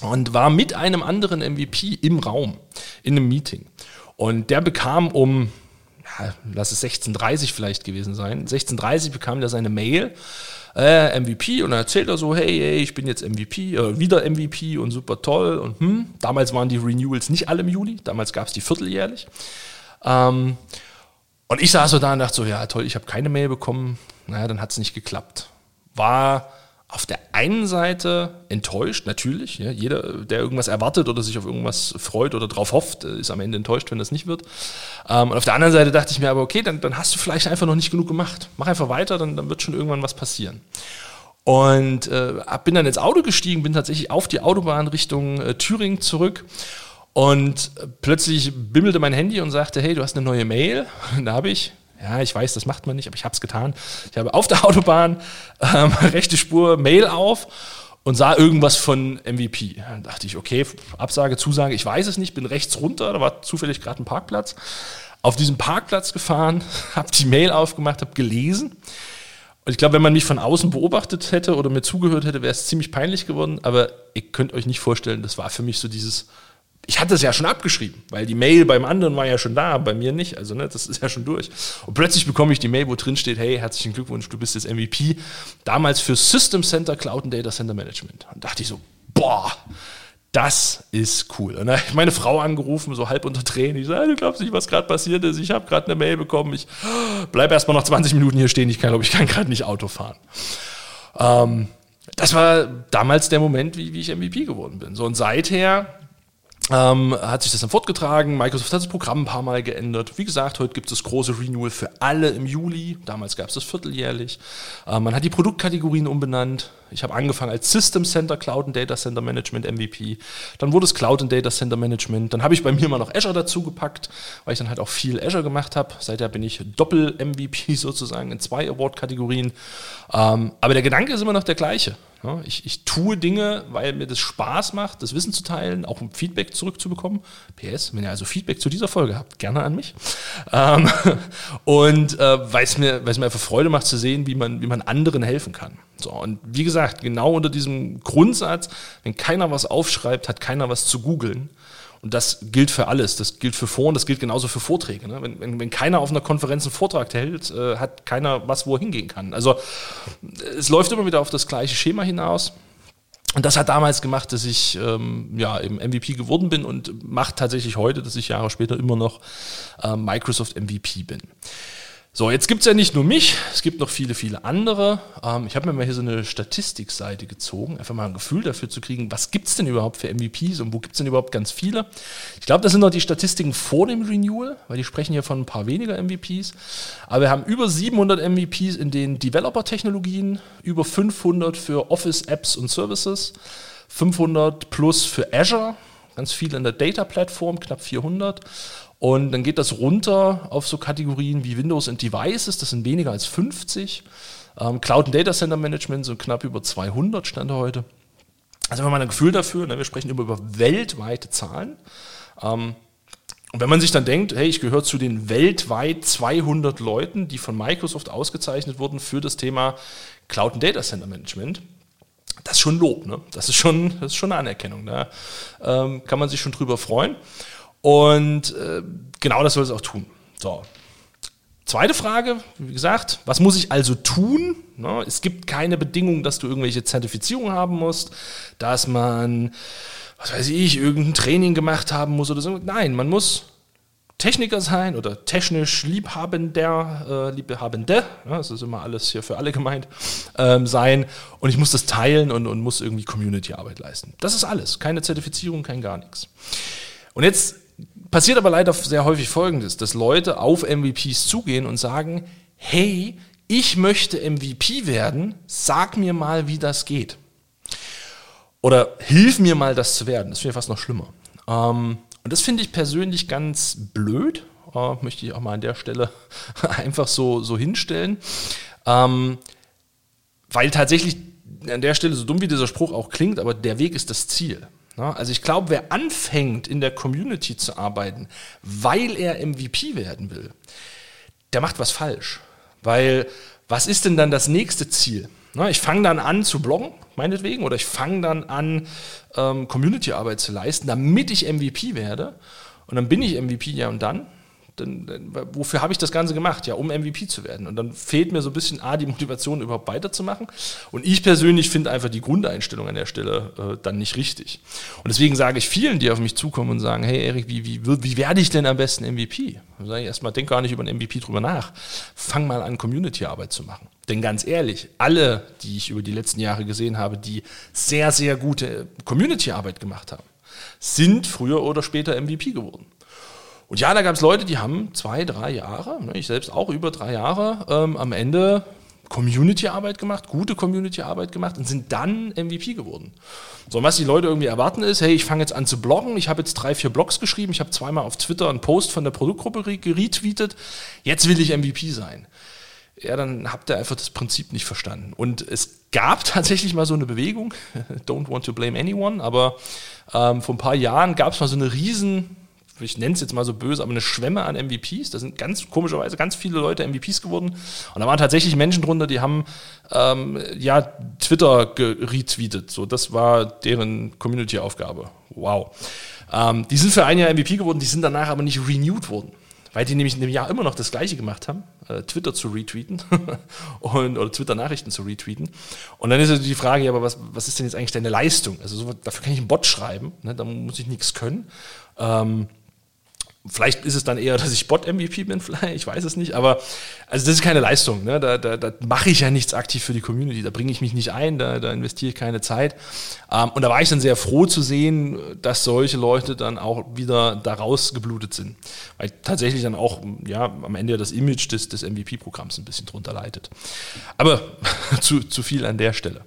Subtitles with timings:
[0.00, 2.56] und war mit einem anderen MVP im Raum,
[3.04, 3.66] in einem Meeting.
[4.16, 5.50] Und der bekam um
[6.18, 8.46] ja, lass es 16.30 vielleicht gewesen sein.
[8.46, 10.14] 16.30 bekam er seine Mail,
[10.76, 14.28] äh, MVP, und dann erzählt er so, hey, hey, ich bin jetzt MVP, äh, wieder
[14.28, 15.58] MVP und super toll.
[15.58, 19.26] Und hm, damals waren die Renewals nicht alle im Juli, damals gab es die vierteljährlich.
[20.04, 20.56] Ähm,
[21.46, 23.98] und ich saß so da und dachte so, ja toll, ich habe keine Mail bekommen.
[24.26, 25.50] Naja, dann hat es nicht geklappt.
[25.94, 26.52] War
[26.94, 29.58] auf der einen Seite enttäuscht, natürlich.
[29.58, 33.40] Ja, jeder, der irgendwas erwartet oder sich auf irgendwas freut oder darauf hofft, ist am
[33.40, 34.42] Ende enttäuscht, wenn das nicht wird.
[35.08, 37.18] Ähm, und auf der anderen Seite dachte ich mir aber, okay, dann, dann hast du
[37.18, 38.48] vielleicht einfach noch nicht genug gemacht.
[38.56, 40.60] Mach einfach weiter, dann, dann wird schon irgendwann was passieren.
[41.42, 46.00] Und äh, bin dann ins Auto gestiegen, bin tatsächlich auf die Autobahn Richtung äh, Thüringen
[46.00, 46.44] zurück.
[47.12, 50.86] Und plötzlich bimmelte mein Handy und sagte, hey, du hast eine neue Mail.
[51.16, 53.40] Und da habe ich ja, ich weiß, das macht man nicht, aber ich habe es
[53.40, 53.74] getan.
[54.10, 55.20] Ich habe auf der Autobahn
[55.60, 57.46] ähm, rechte Spur Mail auf
[58.02, 59.76] und sah irgendwas von MVP.
[59.76, 60.66] Dann dachte ich, okay,
[60.98, 64.54] Absage, Zusage, ich weiß es nicht, bin rechts runter, da war zufällig gerade ein Parkplatz.
[65.22, 66.62] Auf diesem Parkplatz gefahren,
[66.94, 68.76] habe die Mail aufgemacht, habe gelesen.
[69.64, 72.50] Und ich glaube, wenn man mich von außen beobachtet hätte oder mir zugehört hätte, wäre
[72.50, 73.60] es ziemlich peinlich geworden.
[73.62, 76.28] Aber ihr könnt euch nicht vorstellen, das war für mich so dieses,
[76.86, 79.78] ich hatte es ja schon abgeschrieben, weil die Mail beim anderen war ja schon da,
[79.78, 80.36] bei mir nicht.
[80.38, 81.50] Also, ne, das ist ja schon durch.
[81.86, 84.70] Und plötzlich bekomme ich die Mail, wo drin steht, hey, herzlichen Glückwunsch, du bist jetzt
[84.70, 85.16] MVP.
[85.64, 88.26] Damals für System Center Cloud und Data Center Management.
[88.34, 88.80] Und dachte ich so,
[89.14, 89.50] boah,
[90.32, 91.54] das ist cool.
[91.54, 93.76] Und dann habe ich meine Frau angerufen, so halb unter Tränen.
[93.76, 95.38] Ich sage, du glaubst nicht, was gerade passiert ist.
[95.38, 96.52] Ich habe gerade eine Mail bekommen.
[96.52, 96.66] Ich
[97.30, 98.68] bleibe erstmal noch 20 Minuten hier stehen.
[98.68, 100.16] Ich kann, glaube ich, kann gerade nicht Auto fahren.
[101.18, 101.68] Ähm,
[102.16, 104.96] das war damals der Moment, wie, wie ich MVP geworden bin.
[104.96, 105.86] So, und seither
[106.70, 108.38] ähm, hat sich das dann fortgetragen.
[108.38, 110.16] Microsoft hat das Programm ein paar Mal geändert.
[110.16, 112.98] Wie gesagt, heute gibt es das große Renewal für alle im Juli.
[113.04, 114.38] Damals gab es das vierteljährlich.
[114.86, 116.70] Ähm, man hat die Produktkategorien umbenannt.
[116.94, 120.18] Ich habe angefangen als System Center Cloud and Data Center Management MVP.
[120.58, 122.32] Dann wurde es Cloud and Data Center Management.
[122.32, 124.08] Dann habe ich bei mir mal noch Azure dazu gepackt,
[124.44, 125.94] weil ich dann halt auch viel Azure gemacht habe.
[125.98, 129.52] Seither bin ich Doppel-MVP sozusagen in zwei Award-Kategorien.
[130.12, 131.96] Ähm, aber der Gedanke ist immer noch der gleiche.
[132.44, 136.10] Ich, ich tue Dinge, weil mir das Spaß macht, das Wissen zu teilen, auch um
[136.10, 137.20] Feedback zurückzubekommen.
[137.56, 139.94] PS, wenn ihr also Feedback zu dieser Folge habt, gerne an mich.
[140.50, 140.88] Ähm,
[141.64, 144.80] und äh, weil es mir, mir einfach Freude macht zu sehen, wie man, wie man
[144.80, 145.76] anderen helfen kann.
[145.96, 148.68] So, und wie gesagt, genau unter diesem Grundsatz,
[149.02, 151.50] wenn keiner was aufschreibt, hat keiner was zu googeln.
[152.04, 153.16] Und das gilt für alles.
[153.16, 155.08] Das gilt für Foren, das gilt genauso für Vorträge.
[155.08, 155.22] Ne?
[155.22, 158.76] Wenn, wenn, wenn, keiner auf einer Konferenz einen Vortrag hält, äh, hat keiner was, wo
[158.76, 159.32] er hingehen kann.
[159.32, 159.58] Also
[160.58, 162.52] es läuft immer wieder auf das gleiche Schema hinaus.
[163.34, 167.36] Und das hat damals gemacht, dass ich ähm, ja, im MVP geworden bin und macht
[167.36, 169.20] tatsächlich heute, dass ich Jahre später immer noch
[169.82, 171.22] äh, Microsoft MVP bin.
[172.16, 175.00] So, jetzt gibt es ja nicht nur mich, es gibt noch viele, viele andere.
[175.24, 178.68] Ähm, ich habe mir mal hier so eine Statistikseite gezogen, einfach mal ein Gefühl dafür
[178.68, 181.32] zu kriegen, was gibt es denn überhaupt für MVPs und wo gibt es denn überhaupt
[181.32, 181.86] ganz viele.
[182.38, 185.40] Ich glaube, das sind noch die Statistiken vor dem Renewal, weil die sprechen hier von
[185.40, 186.52] ein paar weniger MVPs.
[187.08, 193.32] Aber wir haben über 700 MVPs in den Developer-Technologien, über 500 für Office-Apps und Services,
[193.88, 195.74] 500 plus für Azure,
[196.14, 198.38] ganz viel in der Data-Plattform, knapp 400
[198.98, 203.10] und dann geht das runter auf so Kategorien wie Windows und Devices, das sind weniger
[203.10, 204.04] als 50.
[204.58, 207.84] Ähm, Cloud Data Center Management sind knapp über 200 Stand heute.
[208.68, 211.76] Also wenn man ein Gefühl dafür, ne, wir sprechen immer über weltweite Zahlen.
[212.40, 212.76] Ähm,
[213.52, 217.38] und wenn man sich dann denkt, hey, ich gehöre zu den weltweit 200 Leuten, die
[217.38, 219.76] von Microsoft ausgezeichnet wurden für das Thema
[220.26, 221.62] Cloud Data Center Management,
[222.42, 223.20] das ist schon Lob, ne?
[223.30, 224.86] das, ist schon, das ist schon eine Anerkennung.
[224.86, 225.08] Da
[225.62, 227.14] ähm, kann man sich schon drüber freuen.
[227.84, 228.82] Und äh,
[229.20, 230.06] genau das soll es auch tun.
[230.40, 230.62] So.
[231.66, 234.56] Zweite Frage, wie gesagt, was muss ich also tun?
[234.78, 238.10] No, es gibt keine Bedingung, dass du irgendwelche Zertifizierungen haben musst,
[238.58, 239.52] dass man,
[240.16, 242.56] was weiß ich, irgendein Training gemacht haben muss oder so.
[242.56, 243.52] Nein, man muss
[244.16, 249.52] Techniker sein oder technisch Liebhabender, äh, Liebhabende, ja, das ist immer alles hier für alle
[249.52, 249.88] gemeint,
[250.38, 251.04] ähm, sein
[251.38, 254.14] und ich muss das teilen und, und muss irgendwie Community-Arbeit leisten.
[254.20, 256.28] Das ist alles, keine Zertifizierung, kein gar nichts.
[257.12, 257.56] Und jetzt
[258.14, 263.76] passiert aber leider sehr häufig Folgendes, dass Leute auf MVPs zugehen und sagen, hey, ich
[263.76, 267.18] möchte MVP werden, sag mir mal, wie das geht.
[268.60, 270.30] Oder hilf mir mal, das zu werden.
[270.30, 271.12] Das finde ich fast noch schlimmer.
[271.48, 275.74] Ähm, und das finde ich persönlich ganz blöd, äh, möchte ich auch mal an der
[275.74, 276.08] Stelle
[276.76, 278.18] einfach so, so hinstellen.
[278.86, 279.38] Ähm,
[280.52, 281.16] weil tatsächlich
[281.68, 284.28] an der Stelle, so dumm wie dieser Spruch auch klingt, aber der Weg ist das
[284.28, 284.68] Ziel.
[284.96, 288.28] Also ich glaube, wer anfängt in der Community zu arbeiten,
[288.62, 290.50] weil er MVP werden will,
[291.52, 292.40] der macht was falsch.
[292.82, 293.26] Weil
[293.68, 295.28] was ist denn dann das nächste Ziel?
[295.68, 298.88] Ich fange dann an zu bloggen, meinetwegen, oder ich fange dann an,
[299.36, 302.38] ähm, Community-Arbeit zu leisten, damit ich MVP werde.
[302.86, 304.26] Und dann bin ich MVP, ja und dann?
[304.76, 306.66] Dann, dann, wofür habe ich das Ganze gemacht?
[306.66, 307.66] Ja, um MVP zu werden.
[307.66, 310.48] Und dann fehlt mir so ein bisschen A, die Motivation überhaupt weiterzumachen.
[310.90, 314.60] Und ich persönlich finde einfach die Grundeinstellung an der Stelle äh, dann nicht richtig.
[314.98, 317.80] Und deswegen sage ich vielen, die auf mich zukommen und sagen, hey Erik, wie, wie,
[317.84, 319.60] wie werde ich denn am besten MVP?
[319.78, 321.72] Dann sage ich erstmal, denk gar nicht über einen MVP drüber nach.
[322.14, 323.88] Fang mal an, Community-Arbeit zu machen.
[324.08, 328.36] Denn ganz ehrlich, alle, die ich über die letzten Jahre gesehen habe, die sehr, sehr
[328.36, 330.24] gute Community-Arbeit gemacht haben,
[330.78, 332.86] sind früher oder später MVP geworden.
[333.68, 336.68] Und ja, da gab es Leute, die haben zwei, drei Jahre, ne, ich selbst auch
[336.68, 338.64] über drei Jahre, ähm, am Ende
[339.08, 343.12] Community-Arbeit gemacht, gute Community-Arbeit gemacht und sind dann MVP geworden.
[343.68, 346.16] So, und was die Leute irgendwie erwarten ist, hey, ich fange jetzt an zu bloggen,
[346.16, 349.04] ich habe jetzt drei, vier Blogs geschrieben, ich habe zweimal auf Twitter einen Post von
[349.04, 350.56] der Produktgruppe geretweetet,
[351.02, 352.26] jetzt will ich MVP sein.
[353.00, 355.12] Ja, dann habt ihr einfach das Prinzip nicht verstanden.
[355.14, 357.54] Und es gab tatsächlich mal so eine Bewegung,
[358.06, 359.56] don't want to blame anyone, aber
[360.12, 362.36] ähm, vor ein paar Jahren gab es mal so eine riesen
[362.80, 365.10] ich nenne es jetzt mal so böse, aber eine Schwemme an MVPs.
[365.10, 367.50] Da sind ganz komischerweise ganz viele Leute MVPs geworden.
[367.94, 369.44] Und da waren tatsächlich Menschen drunter, die haben
[369.92, 370.82] ähm, ja
[371.20, 372.70] Twitter geretweetet.
[372.70, 375.10] So, das war deren Community-Aufgabe.
[375.30, 375.70] Wow.
[376.32, 379.32] Ähm, die sind für ein Jahr MVP geworden, die sind danach aber nicht renewed worden.
[379.72, 382.48] Weil die nämlich in dem Jahr immer noch das Gleiche gemacht haben, äh, Twitter zu
[382.48, 383.02] retweeten
[383.80, 385.50] und, oder Twitter-Nachrichten zu retweeten.
[385.98, 388.08] Und dann ist also die Frage, ja, aber was, was ist denn jetzt eigentlich deine
[388.08, 388.58] Leistung?
[388.62, 391.48] Also so, dafür kann ich einen Bot schreiben, ne, da muss ich nichts können.
[391.98, 392.46] Ähm,
[393.46, 396.58] Vielleicht ist es dann eher, dass ich Bot-MVP bin, vielleicht, ich weiß es nicht, aber
[397.06, 398.02] also das ist keine Leistung.
[398.02, 398.18] Ne?
[398.18, 400.94] Da, da, da mache ich ja nichts aktiv für die Community, da bringe ich mich
[400.94, 402.74] nicht ein, da, da investiere ich keine Zeit.
[403.30, 406.84] Ähm, und da war ich dann sehr froh zu sehen, dass solche Leute dann auch
[406.94, 408.56] wieder daraus geblutet sind.
[408.96, 413.12] Weil tatsächlich dann auch ja, am Ende das Image des, des MVP-Programms ein bisschen drunter
[413.12, 413.50] leidet.
[414.16, 414.40] Aber
[415.00, 416.22] zu, zu viel an der Stelle.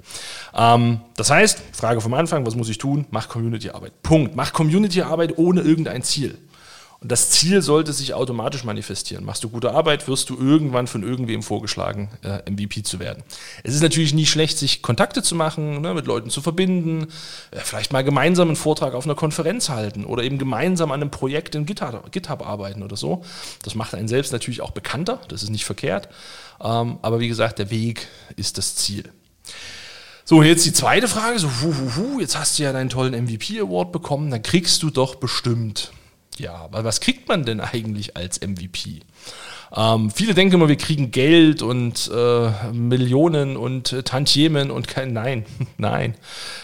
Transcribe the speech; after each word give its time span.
Ähm, 0.55 1.01
das 1.15 1.31
heißt, 1.31 1.61
Frage 1.71 1.99
vom 1.99 2.13
Anfang, 2.13 2.45
was 2.45 2.55
muss 2.55 2.69
ich 2.69 2.77
tun? 2.77 3.05
Mach 3.09 3.27
Community-Arbeit. 3.27 4.03
Punkt. 4.03 4.35
Mach 4.35 4.53
Community-Arbeit 4.53 5.37
ohne 5.37 5.61
irgendein 5.61 6.03
Ziel. 6.03 6.37
Und 6.99 7.11
das 7.11 7.29
Ziel 7.29 7.61
sollte 7.61 7.93
sich 7.93 8.15
automatisch 8.15 8.63
manifestieren. 8.63 9.23
Machst 9.23 9.43
du 9.43 9.49
gute 9.49 9.71
Arbeit, 9.71 10.07
wirst 10.07 10.31
du 10.31 10.37
irgendwann 10.37 10.87
von 10.87 11.03
irgendwem 11.03 11.43
vorgeschlagen, 11.43 12.09
äh, 12.23 12.49
MVP 12.49 12.81
zu 12.81 12.99
werden. 12.99 13.23
Es 13.63 13.75
ist 13.75 13.83
natürlich 13.83 14.15
nie 14.15 14.25
schlecht, 14.25 14.57
sich 14.57 14.81
Kontakte 14.81 15.21
zu 15.21 15.35
machen, 15.35 15.81
ne, 15.81 15.93
mit 15.93 16.07
Leuten 16.07 16.31
zu 16.31 16.41
verbinden, 16.41 17.07
äh, 17.51 17.59
vielleicht 17.59 17.93
mal 17.93 18.03
gemeinsam 18.03 18.47
einen 18.47 18.55
Vortrag 18.55 18.95
auf 18.95 19.05
einer 19.05 19.13
Konferenz 19.13 19.69
halten 19.69 20.05
oder 20.05 20.23
eben 20.23 20.39
gemeinsam 20.39 20.91
an 20.91 21.01
einem 21.01 21.11
Projekt 21.11 21.53
in 21.53 21.67
GitHub, 21.67 22.11
GitHub 22.11 22.45
arbeiten 22.45 22.81
oder 22.81 22.97
so. 22.97 23.23
Das 23.63 23.75
macht 23.75 23.93
einen 23.93 24.07
selbst 24.07 24.33
natürlich 24.33 24.61
auch 24.61 24.71
bekannter, 24.71 25.19
das 25.27 25.43
ist 25.43 25.49
nicht 25.49 25.65
verkehrt. 25.65 26.09
Ähm, 26.59 26.97
aber 27.03 27.19
wie 27.19 27.27
gesagt, 27.27 27.59
der 27.59 27.69
Weg 27.69 28.07
ist 28.37 28.57
das 28.57 28.75
Ziel. 28.75 29.11
So, 30.25 30.41
jetzt 30.41 30.65
die 30.65 30.73
zweite 30.73 31.07
Frage, 31.07 31.37
so, 31.37 31.47
hu, 31.61 31.73
hu, 31.73 31.95
hu, 31.95 32.19
jetzt 32.19 32.37
hast 32.37 32.57
du 32.57 32.63
ja 32.63 32.73
deinen 32.73 32.89
tollen 32.89 33.13
MVP-Award 33.13 33.91
bekommen, 33.91 34.31
dann 34.31 34.41
kriegst 34.41 34.81
du 34.81 34.89
doch 34.89 35.15
bestimmt 35.15 35.91
ja, 36.39 36.55
aber 36.55 36.83
was 36.83 36.99
kriegt 36.99 37.27
man 37.27 37.43
denn 37.43 37.59
eigentlich 37.59 38.15
als 38.17 38.41
MVP? 38.41 39.01
Ähm, 39.75 40.11
viele 40.11 40.33
denken 40.33 40.55
immer, 40.55 40.69
wir 40.69 40.77
kriegen 40.77 41.11
Geld 41.11 41.61
und 41.61 42.09
äh, 42.13 42.71
Millionen 42.71 43.57
und 43.57 43.91
äh, 43.91 44.03
Tantiemen 44.03 44.71
und 44.71 44.87
kein 44.87 45.13
Nein, 45.13 45.45
nein. 45.77 46.15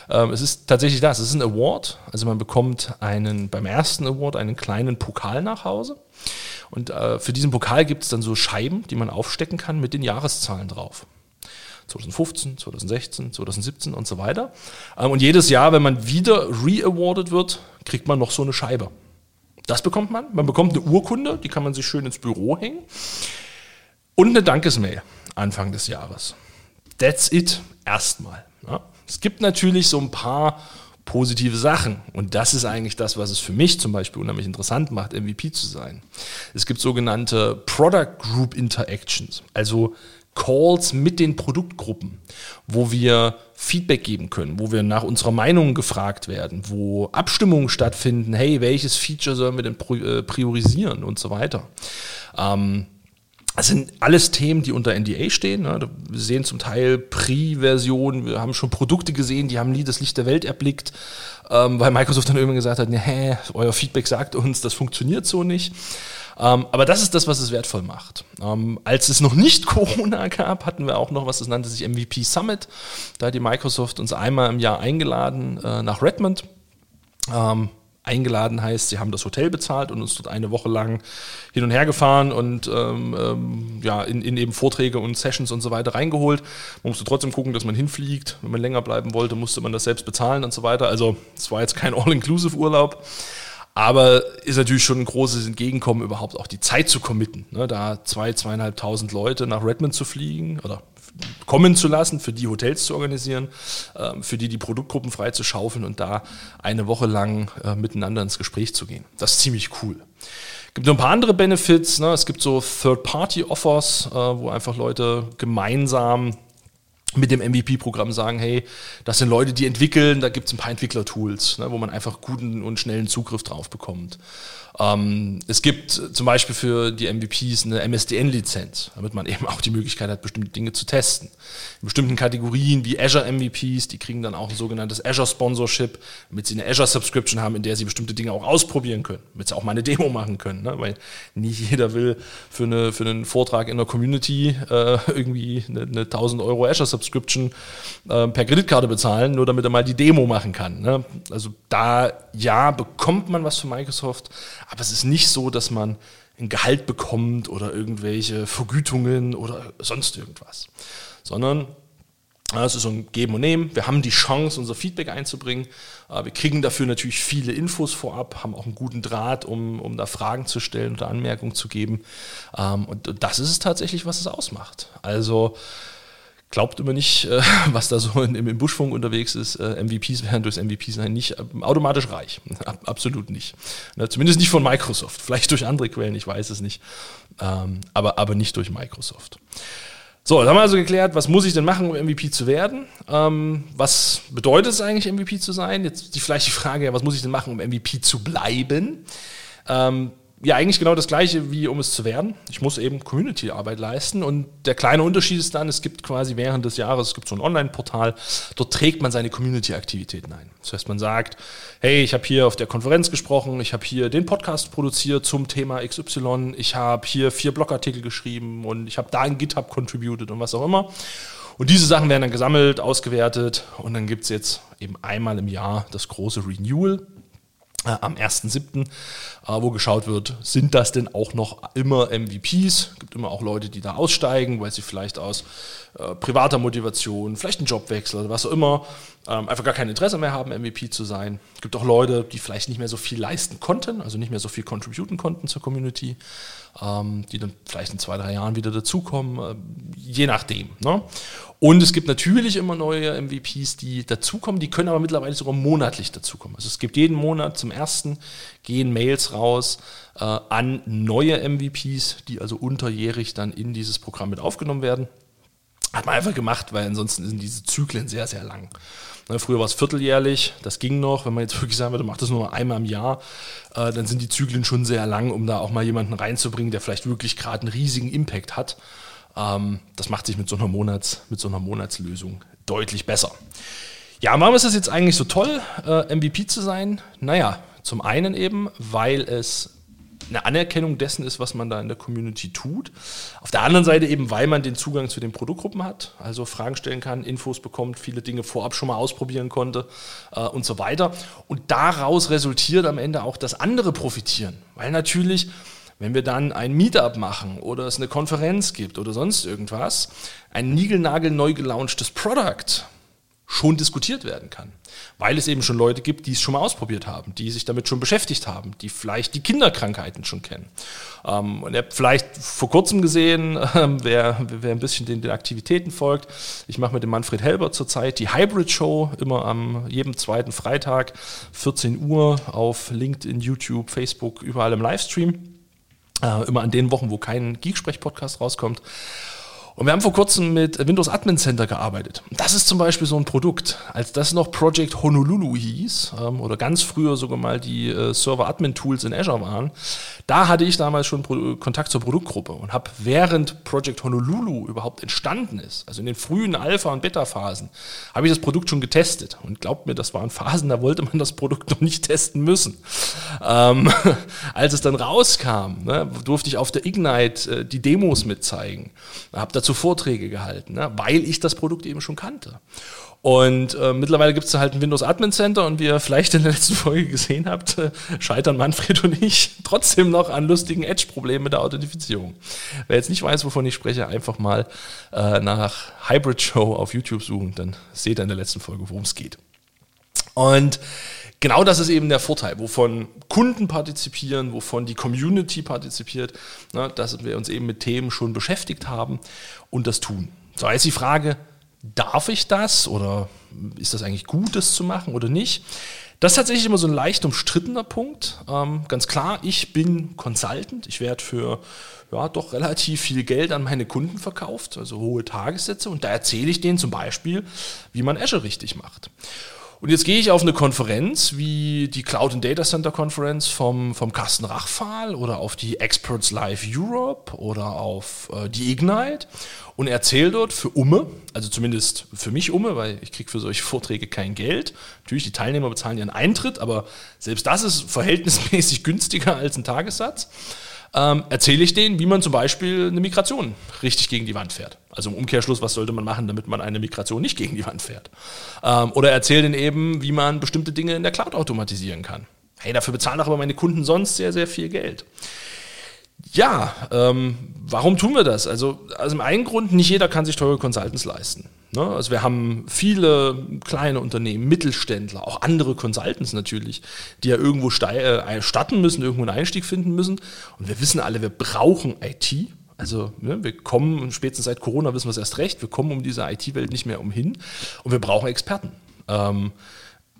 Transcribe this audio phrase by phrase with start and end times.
[0.09, 1.19] Ähm, es ist tatsächlich das.
[1.19, 1.99] Es ist ein Award.
[2.11, 5.97] Also man bekommt einen beim ersten Award einen kleinen Pokal nach Hause.
[6.69, 9.93] Und äh, für diesen Pokal gibt es dann so Scheiben, die man aufstecken kann mit
[9.93, 11.05] den Jahreszahlen drauf.
[11.87, 14.53] 2015, 2016, 2017 und so weiter.
[14.97, 18.89] Ähm, und jedes Jahr, wenn man wieder re-awarded wird, kriegt man noch so eine Scheibe.
[19.67, 20.25] Das bekommt man.
[20.33, 22.79] Man bekommt eine Urkunde, die kann man sich schön ins Büro hängen.
[24.15, 25.01] Und eine Dankesmail
[25.35, 26.35] Anfang des Jahres.
[26.97, 28.45] That's it, erstmal.
[28.67, 28.81] Ja.
[29.07, 30.61] Es gibt natürlich so ein paar
[31.05, 32.01] positive Sachen.
[32.13, 35.51] Und das ist eigentlich das, was es für mich zum Beispiel unheimlich interessant macht, MVP
[35.51, 36.01] zu sein.
[36.53, 39.95] Es gibt sogenannte Product Group Interactions, also
[40.35, 42.19] Calls mit den Produktgruppen,
[42.67, 48.33] wo wir Feedback geben können, wo wir nach unserer Meinung gefragt werden, wo Abstimmungen stattfinden,
[48.33, 51.67] hey, welches Feature sollen wir denn äh, priorisieren und so weiter.
[52.37, 52.87] Ähm,
[53.55, 55.61] das sind alles Themen, die unter NDA stehen.
[55.61, 55.87] Ne?
[56.09, 60.17] Wir sehen zum Teil Pre-Versionen, wir haben schon Produkte gesehen, die haben nie das Licht
[60.17, 60.91] der Welt erblickt,
[61.51, 65.43] ähm, weil Microsoft dann irgendwann gesagt hat, nee, euer Feedback sagt uns, das funktioniert so
[65.43, 65.73] nicht.
[66.39, 68.25] Ähm, aber das ist das, was es wertvoll macht.
[68.41, 71.87] Ähm, als es noch nicht Corona gab, hatten wir auch noch was, das nannte sich
[71.87, 72.67] MVP Summit.
[73.19, 76.43] Da hat die Microsoft uns einmal im Jahr eingeladen äh, nach Redmond.
[77.33, 77.69] Ähm,
[78.03, 81.01] eingeladen heißt, sie haben das Hotel bezahlt und uns dort eine Woche lang
[81.53, 85.71] hin und her gefahren und ähm, ja, in, in, eben Vorträge und Sessions und so
[85.71, 86.41] weiter reingeholt.
[86.83, 88.37] Man musste trotzdem gucken, dass man hinfliegt.
[88.41, 90.87] Wenn man länger bleiben wollte, musste man das selbst bezahlen und so weiter.
[90.87, 93.03] Also es war jetzt kein All-Inclusive-Urlaub.
[93.75, 97.45] Aber ist natürlich schon ein großes Entgegenkommen, überhaupt auch die Zeit zu committen.
[97.51, 100.83] Ne, da zwei, zweieinhalbtausend Leute nach Redmond zu fliegen oder
[101.45, 103.49] kommen zu lassen, für die Hotels zu organisieren,
[103.95, 106.23] äh, für die die Produktgruppen frei zu schaufeln und da
[106.61, 109.05] eine Woche lang äh, miteinander ins Gespräch zu gehen.
[109.17, 109.95] Das ist ziemlich cool.
[110.67, 111.99] Es gibt noch ein paar andere Benefits.
[111.99, 112.13] Ne?
[112.13, 116.35] Es gibt so Third-Party-Offers, äh, wo einfach Leute gemeinsam
[117.17, 118.63] mit dem MVP-Programm sagen, hey,
[119.05, 122.21] das sind Leute, die entwickeln, da gibt es ein paar Entwicklertools, ne, wo man einfach
[122.21, 124.17] guten und schnellen Zugriff drauf bekommt.
[124.79, 129.69] Ähm, es gibt zum Beispiel für die MVPs eine MSDN-Lizenz, damit man eben auch die
[129.69, 131.29] Möglichkeit hat, bestimmte Dinge zu testen.
[131.81, 136.47] In bestimmten Kategorien wie Azure MVPs, die kriegen dann auch ein sogenanntes Azure Sponsorship, damit
[136.47, 139.55] sie eine Azure Subscription haben, in der sie bestimmte Dinge auch ausprobieren können, damit sie
[139.55, 140.73] auch mal eine Demo machen können, ne?
[140.79, 140.95] weil
[141.35, 142.17] nicht jeder will
[142.49, 146.87] für, eine, für einen Vortrag in der Community äh, irgendwie eine, eine 1000 Euro Azure
[146.87, 147.51] Subscription
[148.09, 150.81] äh, per Kreditkarte bezahlen, nur damit er mal die Demo machen kann.
[150.81, 151.05] Ne?
[151.29, 154.29] Also da ja bekommt man was von Microsoft,
[154.69, 155.97] aber es ist nicht so, dass man
[156.39, 160.67] ein Gehalt bekommt oder irgendwelche Vergütungen oder sonst irgendwas,
[161.23, 161.67] sondern
[162.61, 163.75] es ist so ein Geben und Nehmen.
[163.75, 165.67] Wir haben die Chance, unser Feedback einzubringen.
[166.07, 170.05] Wir kriegen dafür natürlich viele Infos vorab, haben auch einen guten Draht, um, um da
[170.05, 172.03] Fragen zu stellen oder Anmerkungen zu geben.
[172.55, 174.89] Ähm, und das ist es tatsächlich, was es ausmacht.
[175.01, 175.55] Also
[176.53, 179.55] glaubt immer nicht, äh, was da so in, im Buschfunk unterwegs ist.
[179.55, 182.41] Äh, MVPs werden durchs MVP-Sein nicht äh, automatisch reich.
[182.85, 183.55] Absolut nicht.
[184.09, 185.19] zumindest nicht von Microsoft.
[185.19, 186.79] Vielleicht durch andere Quellen, ich weiß es nicht.
[187.41, 189.39] Ähm, aber, aber nicht durch Microsoft.
[190.23, 192.85] So, dann haben wir also geklärt, was muss ich denn machen, um MVP zu werden?
[193.09, 195.83] Ähm, was bedeutet es eigentlich, MVP zu sein?
[195.83, 199.05] Jetzt die, vielleicht die Frage, was muss ich denn machen, um MVP zu bleiben?
[199.67, 200.11] Ähm,
[200.43, 202.35] ja eigentlich genau das gleiche, wie um es zu werden.
[202.49, 206.65] Ich muss eben Community-Arbeit leisten und der kleine Unterschied ist dann, es gibt quasi während
[206.65, 208.15] des Jahres, es gibt so ein Online-Portal,
[208.55, 210.49] dort trägt man seine Community-Aktivitäten ein.
[210.61, 211.37] Das heißt, man sagt,
[211.79, 215.47] hey, ich habe hier auf der Konferenz gesprochen, ich habe hier den Podcast produziert zum
[215.47, 220.29] Thema XY, ich habe hier vier Blogartikel geschrieben und ich habe da in GitHub contributed
[220.29, 220.89] und was auch immer.
[221.57, 225.47] Und diese Sachen werden dann gesammelt, ausgewertet und dann gibt es jetzt eben einmal im
[225.47, 227.05] Jahr das große Renewal
[227.85, 228.85] am 1.7., äh,
[229.47, 232.91] wo geschaut wird, sind das denn auch noch immer MVPs?
[232.93, 235.43] Es gibt immer auch Leute, die da aussteigen, weil sie vielleicht aus
[235.99, 238.85] äh, privater Motivation, vielleicht einen Jobwechsel oder was auch immer,
[239.27, 241.39] ähm, einfach gar kein Interesse mehr haben, MVP zu sein.
[241.55, 244.39] Es gibt auch Leute, die vielleicht nicht mehr so viel leisten konnten, also nicht mehr
[244.39, 246.17] so viel contributen konnten zur Community,
[246.81, 249.55] ähm, die dann vielleicht in zwei, drei Jahren wieder dazukommen, äh,
[249.97, 250.69] je nachdem.
[250.79, 251.01] Ne?
[251.59, 256.11] Und es gibt natürlich immer neue MVPs, die dazukommen, die können aber mittlerweile sogar monatlich
[256.11, 256.57] dazukommen.
[256.57, 258.17] Also es gibt jeden Monat zum ersten
[258.63, 259.77] gehen Mails raus
[260.15, 265.07] äh, an neue MVPs, die also unterjährig dann in dieses Programm mit aufgenommen werden.
[265.93, 268.67] Hat man einfach gemacht, weil ansonsten sind diese Zyklen sehr, sehr lang.
[269.29, 271.25] Ne, früher war es vierteljährlich, das ging noch.
[271.25, 273.21] Wenn man jetzt wirklich sagen würde, macht das nur einmal im Jahr,
[273.75, 276.81] äh, dann sind die Zyklen schon sehr lang, um da auch mal jemanden reinzubringen, der
[276.81, 278.77] vielleicht wirklich gerade einen riesigen Impact hat.
[279.35, 283.31] Ähm, das macht sich mit so, einer Monats, mit so einer Monatslösung deutlich besser.
[284.19, 287.01] Ja, warum ist es jetzt eigentlich so toll, äh, MVP zu sein?
[287.19, 289.71] Naja, zum einen eben, weil es
[290.35, 292.91] eine Anerkennung dessen ist, was man da in der Community tut.
[293.41, 296.75] Auf der anderen Seite eben, weil man den Zugang zu den Produktgruppen hat, also Fragen
[296.75, 299.87] stellen kann, Infos bekommt, viele Dinge vorab schon mal ausprobieren konnte
[300.31, 301.11] äh, und so weiter.
[301.47, 305.49] Und daraus resultiert am Ende auch, dass andere profitieren, weil natürlich
[305.99, 310.09] wenn wir dann ein Meetup machen oder es eine Konferenz gibt oder sonst irgendwas,
[310.51, 312.83] ein niegelnagel neu gelaunchtes Product
[313.53, 314.71] schon diskutiert werden kann.
[315.19, 317.87] Weil es eben schon Leute gibt, die es schon mal ausprobiert haben, die sich damit
[317.87, 320.67] schon beschäftigt haben, die vielleicht die Kinderkrankheiten schon kennen.
[321.23, 325.29] Ähm, und ihr habt vielleicht vor kurzem gesehen, äh, wer, wer ein bisschen den, den
[325.29, 326.27] Aktivitäten folgt,
[326.67, 331.13] ich mache mit dem Manfred Helber zurzeit die Hybrid Show, immer am jedem zweiten Freitag,
[331.51, 335.59] 14 Uhr auf LinkedIn, YouTube, Facebook, überall im Livestream.
[336.23, 338.81] Äh, immer an den Wochen, wo kein Geeksprech-Podcast rauskommt.
[339.75, 342.21] Und wir haben vor kurzem mit Windows Admin Center gearbeitet.
[342.29, 343.79] Das ist zum Beispiel so ein Produkt.
[343.91, 349.03] Als das noch Project Honolulu hieß, ähm, oder ganz früher sogar mal die äh, Server-Admin-Tools
[349.03, 349.71] in Azure waren,
[350.27, 355.01] da hatte ich damals schon Pro Kontakt zur Produktgruppe und habe während Project Honolulu überhaupt
[355.01, 357.69] entstanden ist, also in den frühen Alpha- und Beta-Phasen,
[358.13, 359.37] habe ich das Produkt schon getestet.
[359.41, 362.77] Und glaubt mir, das waren Phasen, da wollte man das Produkt noch nicht testen müssen.
[363.41, 363.91] Ähm,
[364.53, 368.91] als es dann rauskam, ne, durfte ich auf der Ignite äh, die Demos mitzeigen.
[369.33, 372.59] Habe dazu Vorträge gehalten, ne, weil ich das Produkt eben schon kannte.
[373.21, 376.43] Und äh, mittlerweile gibt es halt ein Windows Admin Center und wie ihr vielleicht in
[376.43, 381.45] der letzten Folge gesehen habt, äh, scheitern Manfred und ich trotzdem noch an lustigen Edge-Problemen
[381.45, 382.35] mit der Authentifizierung.
[382.87, 384.67] Wer jetzt nicht weiß, wovon ich spreche, einfach mal
[385.13, 389.03] äh, nach Hybrid Show auf YouTube suchen, dann seht ihr in der letzten Folge, worum
[389.03, 389.37] es geht.
[390.33, 390.81] Und
[391.43, 396.31] genau das ist eben der Vorteil, wovon Kunden partizipieren, wovon die Community partizipiert,
[396.71, 399.19] ne, dass wir uns eben mit Themen schon beschäftigt haben
[399.69, 400.29] und das tun.
[400.55, 401.35] So, jetzt die Frage,
[401.81, 403.27] darf ich das oder
[403.77, 405.65] ist das eigentlich gut, das zu machen oder nicht?
[406.21, 408.39] Das ist tatsächlich immer so ein leicht umstrittener Punkt.
[408.47, 410.87] Ähm, ganz klar, ich bin Consultant.
[410.87, 411.59] Ich werde für
[412.13, 415.89] ja, doch relativ viel Geld an meine Kunden verkauft, also hohe Tagessätze.
[415.89, 417.43] Und da erzähle ich denen zum Beispiel,
[417.91, 419.09] wie man Azure richtig macht.
[419.83, 423.93] Und jetzt gehe ich auf eine Konferenz wie die Cloud and Data Center Conference vom,
[423.93, 429.27] vom Carsten Rachfahl oder auf die Experts Live Europe oder auf äh, die Ignite
[429.75, 433.61] und erzähle dort für Umme, also zumindest für mich Umme, weil ich kriege für solche
[433.63, 434.73] Vorträge kein Geld.
[435.03, 436.85] Natürlich, die Teilnehmer bezahlen ihren Eintritt, aber
[437.19, 440.29] selbst das ist verhältnismäßig günstiger als ein Tagessatz
[440.95, 444.77] ähm, erzähle ich denen, wie man zum Beispiel eine Migration richtig gegen die Wand fährt.
[444.91, 447.81] Also im Umkehrschluss, was sollte man machen, damit man eine Migration nicht gegen die Wand
[447.81, 448.11] fährt?
[448.63, 452.27] Ähm, oder erzähle denen eben, wie man bestimmte Dinge in der Cloud automatisieren kann.
[452.59, 455.03] Hey, dafür bezahlen doch aber meine Kunden sonst sehr, sehr viel Geld.
[456.31, 458.47] Ja, ähm, warum tun wir das?
[458.47, 461.49] Also, also im einen Grund, nicht jeder kann sich teure Consultants leisten.
[461.75, 461.81] Ne?
[461.81, 466.81] Also wir haben viele kleine Unternehmen, Mittelständler, auch andere Consultants natürlich,
[467.23, 470.19] die ja irgendwo äh, starten müssen, irgendwo einen Einstieg finden müssen.
[470.59, 472.47] Und wir wissen alle, wir brauchen IT.
[472.77, 476.03] Also ne, wir kommen, spätestens seit Corona wissen wir es erst recht, wir kommen um
[476.03, 477.37] diese IT-Welt nicht mehr umhin
[477.83, 478.71] und wir brauchen Experten.
[479.07, 479.51] Ähm,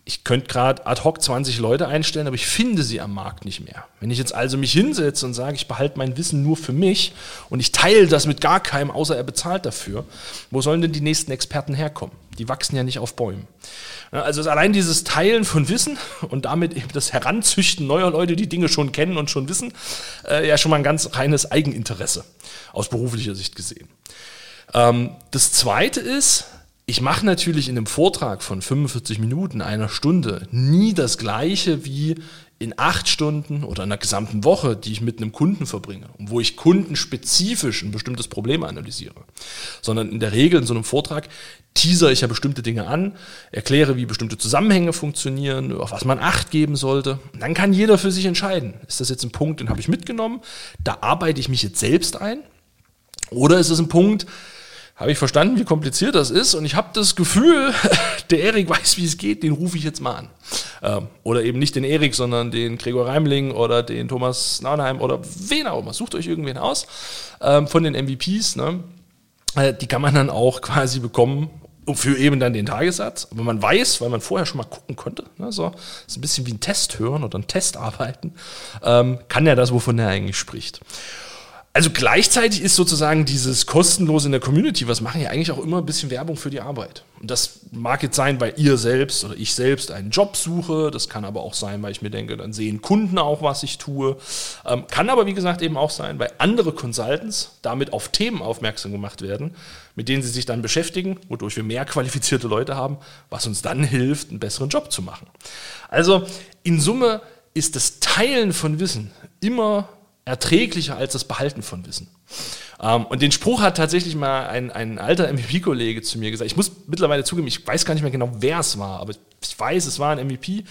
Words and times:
ich 0.05 0.25
könnte 0.25 0.47
gerade 0.47 0.85
ad 0.85 1.03
hoc 1.03 1.21
20 1.21 1.59
Leute 1.59 1.87
einstellen, 1.87 2.27
aber 2.27 2.35
ich 2.35 2.45
finde 2.45 2.83
sie 2.83 2.99
am 2.99 3.13
Markt 3.13 3.45
nicht 3.45 3.61
mehr. 3.61 3.85
Wenn 4.01 4.11
ich 4.11 4.17
jetzt 4.17 4.35
also 4.35 4.57
mich 4.57 4.73
hinsetze 4.73 5.25
und 5.25 5.33
sage, 5.33 5.55
ich 5.55 5.67
behalte 5.67 5.97
mein 5.97 6.17
Wissen 6.17 6.43
nur 6.43 6.57
für 6.57 6.73
mich 6.73 7.13
und 7.49 7.61
ich 7.61 7.71
teile 7.71 8.07
das 8.07 8.27
mit 8.27 8.41
gar 8.41 8.59
keinem, 8.59 8.91
außer 8.91 9.15
er 9.15 9.23
bezahlt 9.23 9.65
dafür, 9.65 10.03
wo 10.51 10.61
sollen 10.61 10.81
denn 10.81 10.91
die 10.91 10.99
nächsten 10.99 11.31
Experten 11.31 11.73
herkommen? 11.73 12.13
Die 12.37 12.49
wachsen 12.49 12.75
ja 12.75 12.83
nicht 12.83 12.99
auf 12.99 13.15
Bäumen. 13.15 13.47
Also 14.11 14.47
allein 14.49 14.73
dieses 14.73 15.05
Teilen 15.05 15.45
von 15.45 15.69
Wissen 15.69 15.97
und 16.29 16.45
damit 16.45 16.73
eben 16.73 16.89
das 16.91 17.13
Heranzüchten 17.13 17.87
neuer 17.87 18.11
Leute, 18.11 18.35
die 18.35 18.49
Dinge 18.49 18.67
schon 18.67 18.91
kennen 18.91 19.15
und 19.15 19.29
schon 19.29 19.47
wissen, 19.47 19.73
äh, 20.27 20.45
ja 20.47 20.57
schon 20.57 20.69
mal 20.69 20.77
ein 20.77 20.83
ganz 20.83 21.15
reines 21.15 21.51
Eigeninteresse 21.51 22.25
aus 22.73 22.89
beruflicher 22.89 23.35
Sicht 23.35 23.55
gesehen. 23.55 23.87
Ähm, 24.73 25.15
das 25.31 25.53
Zweite 25.53 26.01
ist, 26.01 26.45
ich 26.85 26.99
mache 26.99 27.25
natürlich 27.25 27.69
in 27.69 27.77
einem 27.77 27.85
Vortrag 27.85 28.43
von 28.43 28.61
45 28.61 29.19
Minuten, 29.19 29.61
einer 29.61 29.87
Stunde, 29.87 30.47
nie 30.51 30.93
das 30.93 31.17
gleiche 31.17 31.85
wie 31.85 32.15
in 32.59 32.73
acht 32.77 33.09
Stunden 33.09 33.63
oder 33.63 33.83
einer 33.83 33.97
gesamten 33.97 34.43
Woche, 34.43 34.75
die 34.75 34.91
ich 34.91 35.01
mit 35.01 35.17
einem 35.17 35.31
Kunden 35.31 35.65
verbringe 35.65 36.07
wo 36.17 36.39
ich 36.39 36.55
kundenspezifisch 36.55 37.83
ein 37.83 37.91
bestimmtes 37.91 38.27
Problem 38.27 38.63
analysiere, 38.63 39.15
sondern 39.81 40.09
in 40.09 40.19
der 40.19 40.31
Regel 40.31 40.61
in 40.61 40.65
so 40.65 40.73
einem 40.73 40.83
Vortrag 40.83 41.27
teaser 41.73 42.11
ich 42.11 42.21
ja 42.21 42.27
bestimmte 42.27 42.61
Dinge 42.61 42.87
an, 42.87 43.15
erkläre, 43.51 43.97
wie 43.97 44.05
bestimmte 44.05 44.37
Zusammenhänge 44.37 44.93
funktionieren, 44.93 45.75
auf 45.75 45.91
was 45.91 46.05
man 46.05 46.19
Acht 46.19 46.51
geben 46.51 46.75
sollte. 46.75 47.19
Und 47.33 47.41
dann 47.41 47.53
kann 47.53 47.73
jeder 47.73 47.97
für 47.97 48.11
sich 48.11 48.25
entscheiden. 48.25 48.75
Ist 48.87 49.01
das 49.01 49.09
jetzt 49.09 49.23
ein 49.23 49.31
Punkt, 49.31 49.59
den 49.59 49.69
habe 49.69 49.79
ich 49.79 49.87
mitgenommen, 49.87 50.41
da 50.79 50.99
arbeite 51.01 51.39
ich 51.39 51.49
mich 51.49 51.63
jetzt 51.63 51.79
selbst 51.79 52.21
ein? 52.21 52.39
Oder 53.31 53.57
ist 53.57 53.69
es 53.69 53.79
ein 53.79 53.87
Punkt, 53.87 54.27
habe 55.03 55.11
ich 55.11 55.17
verstanden, 55.17 55.59
wie 55.59 55.65
kompliziert 55.65 56.15
das 56.15 56.31
ist 56.31 56.53
und 56.53 56.63
ich 56.63 56.75
habe 56.75 56.87
das 56.93 57.17
Gefühl, 57.17 57.73
der 58.29 58.41
Erik 58.41 58.69
weiß, 58.69 58.95
wie 58.95 59.03
es 59.03 59.17
geht, 59.17 59.43
den 59.43 59.51
rufe 59.51 59.77
ich 59.77 59.83
jetzt 59.83 59.99
mal 59.99 60.15
an. 60.15 60.29
Ähm, 60.81 61.07
oder 61.23 61.43
eben 61.43 61.59
nicht 61.59 61.75
den 61.75 61.83
Erik, 61.83 62.15
sondern 62.15 62.51
den 62.51 62.77
Gregor 62.77 63.07
Reimling 63.07 63.51
oder 63.51 63.83
den 63.83 64.07
Thomas 64.07 64.61
Naunheim 64.61 65.01
oder 65.01 65.19
wen 65.49 65.67
auch 65.67 65.81
immer. 65.81 65.93
Sucht 65.93 66.15
euch 66.15 66.27
irgendwen 66.27 66.57
aus 66.57 66.87
ähm, 67.41 67.67
von 67.67 67.83
den 67.83 67.95
MVPs. 68.01 68.55
Ne? 68.55 68.79
Äh, 69.55 69.73
die 69.73 69.87
kann 69.87 70.01
man 70.01 70.15
dann 70.15 70.29
auch 70.29 70.61
quasi 70.61 71.01
bekommen 71.01 71.49
für 71.95 72.17
eben 72.17 72.39
dann 72.39 72.53
den 72.53 72.65
Tagessatz. 72.65 73.27
Aber 73.29 73.43
man 73.43 73.61
weiß, 73.61 73.99
weil 73.99 74.07
man 74.07 74.21
vorher 74.21 74.45
schon 74.45 74.59
mal 74.59 74.63
gucken 74.63 74.95
konnte, 74.95 75.25
ne, 75.37 75.51
so 75.51 75.73
ist 76.07 76.17
ein 76.17 76.21
bisschen 76.21 76.45
wie 76.45 76.53
ein 76.53 76.61
Test 76.61 76.97
hören 76.97 77.25
oder 77.25 77.37
ein 77.37 77.47
Test 77.47 77.75
arbeiten, 77.75 78.35
ähm, 78.83 79.19
kann 79.27 79.45
er 79.47 79.57
das, 79.57 79.73
wovon 79.73 79.99
er 79.99 80.07
eigentlich 80.07 80.37
spricht. 80.37 80.79
Also 81.75 81.89
gleichzeitig 81.89 82.61
ist 82.61 82.75
sozusagen 82.75 83.25
dieses 83.25 83.65
kostenlose 83.65 84.27
in 84.27 84.31
der 84.31 84.39
Community, 84.39 84.87
was 84.87 85.01
machen 85.01 85.19
ja 85.21 85.31
eigentlich 85.31 85.51
auch 85.51 85.57
immer 85.57 85.79
ein 85.79 85.87
bisschen 85.87 86.11
Werbung 86.11 86.37
für 86.37 86.51
die 86.51 86.61
Arbeit. 86.61 87.03
Und 87.19 87.31
das 87.31 87.61
mag 87.71 88.03
jetzt 88.03 88.15
sein, 88.15 88.39
weil 88.39 88.53
ihr 88.57 88.77
selbst 88.77 89.23
oder 89.25 89.35
ich 89.35 89.55
selbst 89.55 89.89
einen 89.89 90.11
Job 90.11 90.37
suche. 90.37 90.91
Das 90.91 91.09
kann 91.09 91.25
aber 91.25 91.41
auch 91.41 91.55
sein, 91.55 91.81
weil 91.81 91.91
ich 91.91 92.03
mir 92.03 92.11
denke, 92.11 92.37
dann 92.37 92.53
sehen 92.53 92.83
Kunden 92.83 93.17
auch, 93.17 93.41
was 93.41 93.63
ich 93.63 93.79
tue. 93.79 94.17
Ähm, 94.67 94.85
kann 94.87 95.09
aber, 95.09 95.25
wie 95.25 95.33
gesagt, 95.33 95.63
eben 95.63 95.75
auch 95.75 95.89
sein, 95.89 96.19
weil 96.19 96.31
andere 96.37 96.73
Consultants 96.73 97.57
damit 97.63 97.91
auf 97.91 98.09
Themen 98.09 98.43
aufmerksam 98.43 98.91
gemacht 98.91 99.23
werden, 99.23 99.55
mit 99.95 100.09
denen 100.09 100.21
sie 100.21 100.29
sich 100.29 100.45
dann 100.45 100.61
beschäftigen, 100.61 101.19
wodurch 101.27 101.55
wir 101.55 101.63
mehr 101.63 101.85
qualifizierte 101.85 102.47
Leute 102.47 102.75
haben, 102.75 102.97
was 103.31 103.47
uns 103.47 103.63
dann 103.63 103.83
hilft, 103.83 104.29
einen 104.29 104.37
besseren 104.37 104.69
Job 104.69 104.91
zu 104.91 105.01
machen. 105.01 105.25
Also 105.89 106.27
in 106.61 106.79
Summe 106.79 107.21
ist 107.55 107.75
das 107.75 107.99
Teilen 107.99 108.53
von 108.53 108.79
Wissen 108.79 109.09
immer 109.39 109.89
erträglicher 110.25 110.97
als 110.97 111.13
das 111.13 111.25
Behalten 111.25 111.61
von 111.61 111.85
Wissen. 111.85 112.07
Ähm, 112.81 113.05
und 113.05 113.21
den 113.21 113.31
Spruch 113.31 113.61
hat 113.61 113.77
tatsächlich 113.77 114.15
mal 114.15 114.47
ein, 114.47 114.71
ein 114.71 114.99
alter 114.99 115.27
MVP-Kollege 115.33 116.01
zu 116.01 116.17
mir 116.19 116.31
gesagt. 116.31 116.49
Ich 116.49 116.57
muss 116.57 116.71
mittlerweile 116.87 117.23
zugeben, 117.23 117.47
ich 117.47 117.65
weiß 117.65 117.85
gar 117.85 117.93
nicht 117.93 118.03
mehr 118.03 118.11
genau, 118.11 118.31
wer 118.39 118.59
es 118.59 118.77
war, 118.77 118.99
aber 118.99 119.13
ich 119.41 119.59
weiß, 119.59 119.85
es 119.85 119.99
war 119.99 120.15
ein 120.15 120.25
MVP. 120.27 120.63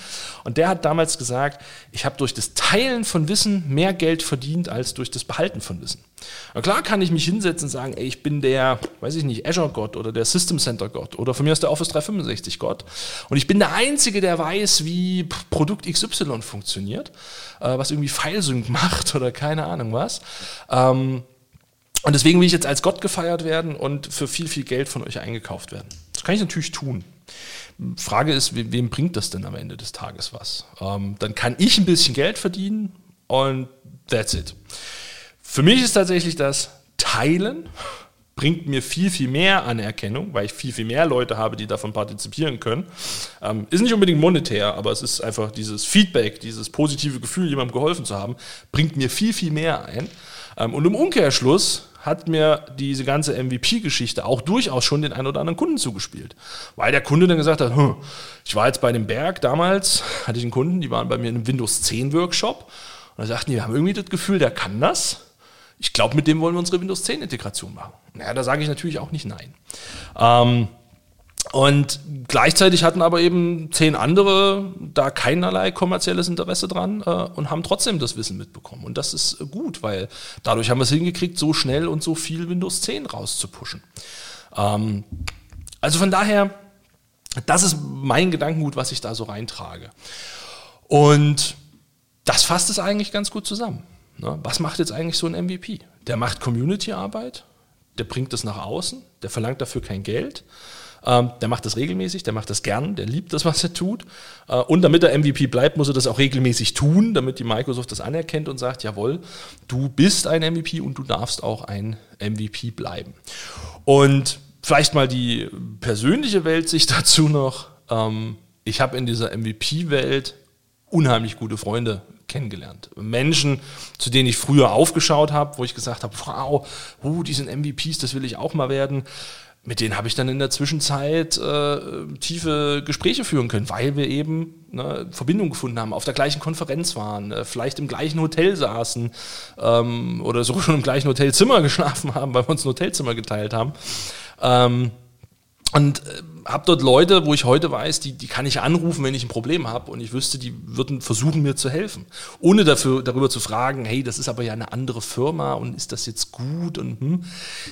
Und 0.45 0.57
der 0.57 0.69
hat 0.69 0.85
damals 0.85 1.19
gesagt, 1.19 1.63
ich 1.91 2.05
habe 2.05 2.17
durch 2.17 2.35
das 2.35 2.55
Teilen 2.55 3.05
von 3.05 3.29
Wissen 3.29 3.69
mehr 3.69 3.93
Geld 3.93 4.23
verdient 4.23 4.69
als 4.69 4.95
durch 4.95 5.11
das 5.11 5.25
Behalten 5.25 5.61
von 5.61 5.81
Wissen. 5.83 6.03
Na 6.55 6.61
klar 6.63 6.83
kann 6.83 7.03
ich 7.03 7.11
mich 7.11 7.25
hinsetzen 7.25 7.67
und 7.67 7.71
sagen, 7.71 7.95
ey, 7.95 8.05
ich 8.05 8.23
bin 8.23 8.41
der, 8.41 8.79
weiß 9.01 9.17
ich 9.17 9.25
nicht, 9.25 9.47
Azure-Gott 9.47 9.97
oder 9.97 10.13
der 10.13 10.25
System 10.25 10.59
Center-Gott 10.59 11.19
oder 11.19 11.35
von 11.35 11.45
mir 11.45 11.53
aus 11.53 11.61
der 11.61 11.71
Office 11.71 11.91
365-Gott. 11.91 12.85
Und 13.29 13.37
ich 13.37 13.47
bin 13.47 13.59
der 13.59 13.73
Einzige, 13.73 14.21
der 14.21 14.39
weiß, 14.39 14.85
wie 14.85 15.25
Produkt 15.51 15.91
XY 15.91 16.43
funktioniert, 16.43 17.13
äh, 17.63 17.79
was 17.79 17.91
irgendwie 17.91 18.09
Filesync 18.09 18.69
macht 18.69 19.15
oder 19.15 19.33
keine 19.33 19.67
Ahnung 19.67 19.93
was. 19.93 20.21
Ähm, 20.69 21.23
und 22.03 22.15
deswegen 22.15 22.41
will 22.41 22.47
ich 22.47 22.53
jetzt 22.53 22.67
als 22.67 22.83
Gott 22.83 23.01
gefeiert 23.01 23.45
werden 23.45 23.77
und 23.77 24.13
für 24.13 24.27
viel, 24.27 24.49
viel 24.49 24.65
Geld 24.65 24.89
von 24.89 25.05
euch 25.07 25.21
eingekauft 25.21 25.71
werden. 25.71 25.89
Das 26.13 26.25
kann 26.25 26.35
ich 26.35 26.41
natürlich 26.41 26.73
tun. 26.73 27.05
Frage 27.97 28.33
ist, 28.33 28.55
wem 28.55 28.91
bringt 28.91 29.17
das 29.17 29.31
denn 29.31 29.45
am 29.45 29.55
Ende 29.55 29.77
des 29.77 29.93
Tages 29.93 30.33
was? 30.33 30.67
Ähm, 30.81 31.17
dann 31.19 31.35
kann 31.35 31.55
ich 31.59 31.79
ein 31.79 31.85
bisschen 31.85 32.15
Geld 32.15 32.39
verdienen 32.39 32.93
und 33.29 33.69
that's 34.09 34.35
it. 34.35 34.55
Für 35.41 35.63
mich 35.63 35.83
ist 35.83 35.93
tatsächlich 35.93 36.37
das 36.37 36.71
Teilen 36.97 37.69
bringt 38.43 38.67
mir 38.67 38.83
viel, 38.83 39.09
viel 39.09 39.29
mehr 39.29 39.67
Anerkennung, 39.67 40.35
weil 40.35 40.47
ich 40.47 40.53
viel, 40.53 40.73
viel 40.73 40.85
mehr 40.85 41.07
Leute 41.07 41.37
habe, 41.37 41.55
die 41.55 41.69
davon 41.69 41.93
partizipieren 41.93 42.59
können. 42.59 42.89
Ähm, 43.41 43.69
ist 43.71 43.83
nicht 43.83 43.95
unbedingt 43.95 44.19
monetär, 44.19 44.75
aber 44.75 44.91
es 44.91 45.01
ist 45.01 45.21
einfach 45.21 45.53
dieses 45.53 45.85
Feedback, 45.85 46.41
dieses 46.41 46.69
positive 46.69 47.21
Gefühl, 47.21 47.49
jemandem 47.49 47.73
geholfen 47.73 48.05
zu 48.05 48.17
haben, 48.17 48.35
bringt 48.73 48.97
mir 48.97 49.09
viel, 49.11 49.33
viel 49.33 49.53
mehr 49.53 49.85
ein. 49.85 50.09
Ähm, 50.57 50.75
und 50.75 50.85
im 50.85 50.97
Umkehrschluss 50.97 51.91
hat 52.01 52.27
mir 52.27 52.67
diese 52.77 53.05
ganze 53.05 53.41
MVP-Geschichte 53.41 54.25
auch 54.25 54.41
durchaus 54.41 54.85
schon 54.85 55.03
den 55.03 55.13
einen 55.13 55.29
oder 55.29 55.39
anderen 55.39 55.57
Kunden 55.57 55.79
zugespielt. 55.79 56.35
Weil 56.75 56.91
der 56.91 57.01
Kunde 57.01 57.29
dann 57.29 57.37
gesagt 57.37 57.61
hat, 57.61 57.77
hm, 57.77 57.95
ich 58.45 58.57
war 58.57 58.67
jetzt 58.67 58.81
bei 58.81 58.91
dem 58.91 59.07
Berg 59.07 59.41
damals, 59.41 60.03
hatte 60.27 60.39
ich 60.39 60.45
einen 60.45 60.51
Kunden, 60.51 60.81
die 60.81 60.91
waren 60.91 61.09
bei 61.09 61.17
mir 61.17 61.29
in 61.29 61.37
einem 61.37 61.47
Windows 61.47 61.83
10 61.83 62.13
Workshop 62.13 62.69
und 63.17 63.23
da 63.23 63.27
sagten 63.27 63.53
die, 63.53 63.59
wir 63.59 63.63
haben 63.63 63.75
irgendwie 63.75 63.93
das 63.93 64.07
Gefühl, 64.07 64.41
der 64.41 64.51
kann 64.51 64.81
das. 64.81 65.21
Ich 65.83 65.93
glaube, 65.93 66.15
mit 66.15 66.29
dem 66.29 66.41
wollen 66.41 66.55
wir 66.55 66.61
unsere 66.61 66.81
Windows 66.81 67.03
10 67.03 67.23
Integration 67.23 67.75
machen. 67.75 67.93
Naja, 68.15 68.33
da 68.35 68.45
sage 68.45 68.63
ich 68.63 68.69
natürlich 68.69 69.01
auch 69.01 69.11
nicht 69.11 69.27
nein. 69.27 69.53
Ähm, 70.17 70.69
und 71.51 71.99
gleichzeitig 72.29 72.85
hatten 72.85 73.03
aber 73.03 73.21
eben 73.21 73.73
zehn 73.73 73.97
andere 73.97 74.73
da 74.79 75.11
keinerlei 75.11 75.73
kommerzielles 75.73 76.29
Interesse 76.29 76.69
dran 76.69 77.03
äh, 77.05 77.11
und 77.11 77.51
haben 77.51 77.65
trotzdem 77.65 77.99
das 77.99 78.17
Wissen 78.17 78.37
mitbekommen. 78.37 78.85
Und 78.85 78.97
das 78.97 79.13
ist 79.13 79.39
gut, 79.51 79.83
weil 79.83 80.09
dadurch 80.45 80.71
haben 80.71 80.79
wir 80.79 80.85
es 80.85 80.91
hingekriegt, 80.91 81.37
so 81.37 81.53
schnell 81.53 81.89
und 81.89 82.01
so 82.01 82.15
viel 82.15 82.49
Windows 82.49 82.81
10 82.83 83.07
rauszupushen. 83.07 83.83
Ähm, 84.57 85.03
also 85.81 85.99
von 85.99 86.13
daher, 86.13 86.55
das 87.45 87.65
ist 87.65 87.77
mein 87.83 88.31
Gedankengut, 88.31 88.77
was 88.77 88.93
ich 88.93 89.01
da 89.01 89.17
so 89.17 89.25
reintrage. 89.25 89.91
Und 90.87 91.57
das 92.25 92.45
fasst 92.45 92.71
es 92.71 92.79
eigentlich 92.79 93.11
ganz 93.11 93.33
gut 93.33 93.49
zusammen. 93.49 93.83
Ne? 94.23 94.39
Was 94.43 94.61
macht 94.61 94.79
jetzt 94.79 94.93
eigentlich 94.93 95.19
so 95.19 95.27
ein 95.27 95.45
MVP? 95.45 95.81
Der 96.07 96.17
macht 96.17 96.41
Community-Arbeit, 96.41 97.45
der 97.99 98.05
bringt 98.05 98.33
es 98.33 98.45
nach 98.45 98.65
außen, 98.65 99.03
der 99.23 99.31
verlangt 99.31 99.61
dafür 99.61 99.83
kein 99.83 100.03
Geld 100.03 100.45
ähm, 101.05 101.33
der 101.41 101.49
macht 101.49 101.67
das 101.67 101.77
regelmäßig, 101.77 102.23
der 102.23 102.33
macht 102.33 102.51
das 102.51 102.63
gern, 102.63 102.95
der 102.95 103.07
liebt 103.07 103.33
das, 103.33 103.45
was 103.45 103.63
er 103.63 103.73
tut. 103.73 104.05
Äh, 104.49 104.57
und 104.57 104.83
damit 104.83 105.03
er 105.03 105.17
MVP 105.17 105.47
bleibt, 105.49 105.77
muss 105.77 105.89
er 105.89 105.95
das 105.95 106.07
auch 106.07 106.19
regelmäßig 106.19 106.75
tun, 106.75 107.15
damit 107.15 107.39
die 107.39 107.45
Microsoft 107.45 107.91
das 107.91 108.01
anerkennt 108.01 108.49
und 108.49 108.59
sagt, 108.59 108.83
jawohl, 108.83 109.21
du 109.69 109.89
bist 109.89 110.27
ein 110.27 110.43
MVP 110.43 110.81
und 110.81 110.99
du 110.99 111.03
darfst 111.03 111.43
auch 111.43 111.65
ein 111.65 111.97
MVP 112.21 112.71
bleiben. 112.71 113.15
Und 113.85 114.39
vielleicht 114.63 114.95
mal 114.95 115.09
die 115.09 115.49
persönliche 115.81 116.45
Weltsicht 116.45 116.91
dazu 116.97 117.29
noch. 117.29 117.69
Ähm, 117.91 118.37
ich 118.65 118.81
habe 118.81 118.97
in 118.97 119.07
dieser 119.07 119.37
MVP-Welt 119.37 120.37
unheimlich 120.87 121.37
gute 121.37 121.57
Freunde 121.57 122.03
kennengelernt. 122.33 122.91
Menschen, 122.97 123.61
zu 123.99 124.11
denen 124.11 124.29
ich 124.29 124.37
früher 124.37 124.73
aufgeschaut 124.73 125.31
habe, 125.31 125.59
wo 125.59 125.65
ich 125.65 125.75
gesagt 125.75 126.03
habe, 126.03 126.15
wow, 126.25 126.67
uh, 127.05 127.23
die 127.23 127.35
sind 127.35 127.49
MVPs, 127.49 127.99
das 127.99 128.15
will 128.15 128.25
ich 128.25 128.37
auch 128.37 128.55
mal 128.55 128.69
werden 128.69 129.05
mit 129.65 129.81
denen 129.81 129.97
habe 129.97 130.09
ich 130.09 130.17
dann 130.17 130.29
in 130.29 130.41
der 130.41 130.51
Zwischenzeit 130.51 131.39
äh, 131.39 131.79
tiefe 132.19 132.83
Gespräche 132.85 133.25
führen 133.25 133.47
können, 133.47 133.71
weil 133.71 133.97
wir 133.97 134.09
eben 134.09 134.67
eine 134.73 135.07
Verbindung 135.13 135.51
gefunden 135.51 135.79
haben, 135.79 135.93
auf 135.93 136.05
der 136.05 136.15
gleichen 136.15 136.41
Konferenz 136.41 136.97
waren, 136.97 137.31
äh, 137.31 137.45
vielleicht 137.45 137.79
im 137.79 137.87
gleichen 137.87 138.21
Hotel 138.21 138.57
saßen 138.57 139.13
ähm, 139.59 140.21
oder 140.25 140.43
sogar 140.43 140.63
schon 140.63 140.75
im 140.75 140.83
gleichen 140.83 141.07
Hotelzimmer 141.07 141.63
geschlafen 141.63 142.15
haben, 142.15 142.35
weil 142.35 142.43
wir 142.43 142.51
uns 142.51 142.65
ein 142.65 142.71
Hotelzimmer 142.71 143.15
geteilt 143.15 143.55
haben. 143.55 143.73
Ähm, 144.41 144.91
und 145.73 146.01
äh, 146.07 146.23
habe 146.45 146.65
dort 146.67 146.83
Leute, 146.83 147.25
wo 147.25 147.35
ich 147.35 147.45
heute 147.45 147.71
weiß, 147.71 148.01
die, 148.01 148.13
die 148.13 148.27
kann 148.27 148.47
ich 148.47 148.61
anrufen, 148.61 149.05
wenn 149.05 149.15
ich 149.15 149.25
ein 149.25 149.29
Problem 149.29 149.69
habe 149.69 149.91
und 149.91 150.01
ich 150.01 150.13
wüsste, 150.13 150.39
die 150.39 150.55
würden 150.67 151.01
versuchen, 151.01 151.43
mir 151.43 151.57
zu 151.57 151.71
helfen. 151.71 152.07
Ohne 152.41 152.65
dafür, 152.65 153.03
darüber 153.03 153.31
zu 153.31 153.41
fragen, 153.41 153.85
hey, 153.85 154.03
das 154.03 154.19
ist 154.19 154.29
aber 154.29 154.43
ja 154.43 154.53
eine 154.53 154.73
andere 154.73 155.01
Firma 155.01 155.55
und 155.55 155.77
ist 155.77 155.93
das 155.93 156.07
jetzt 156.07 156.33
gut? 156.33 156.79
Und 156.79 157.01
hm. 157.01 157.25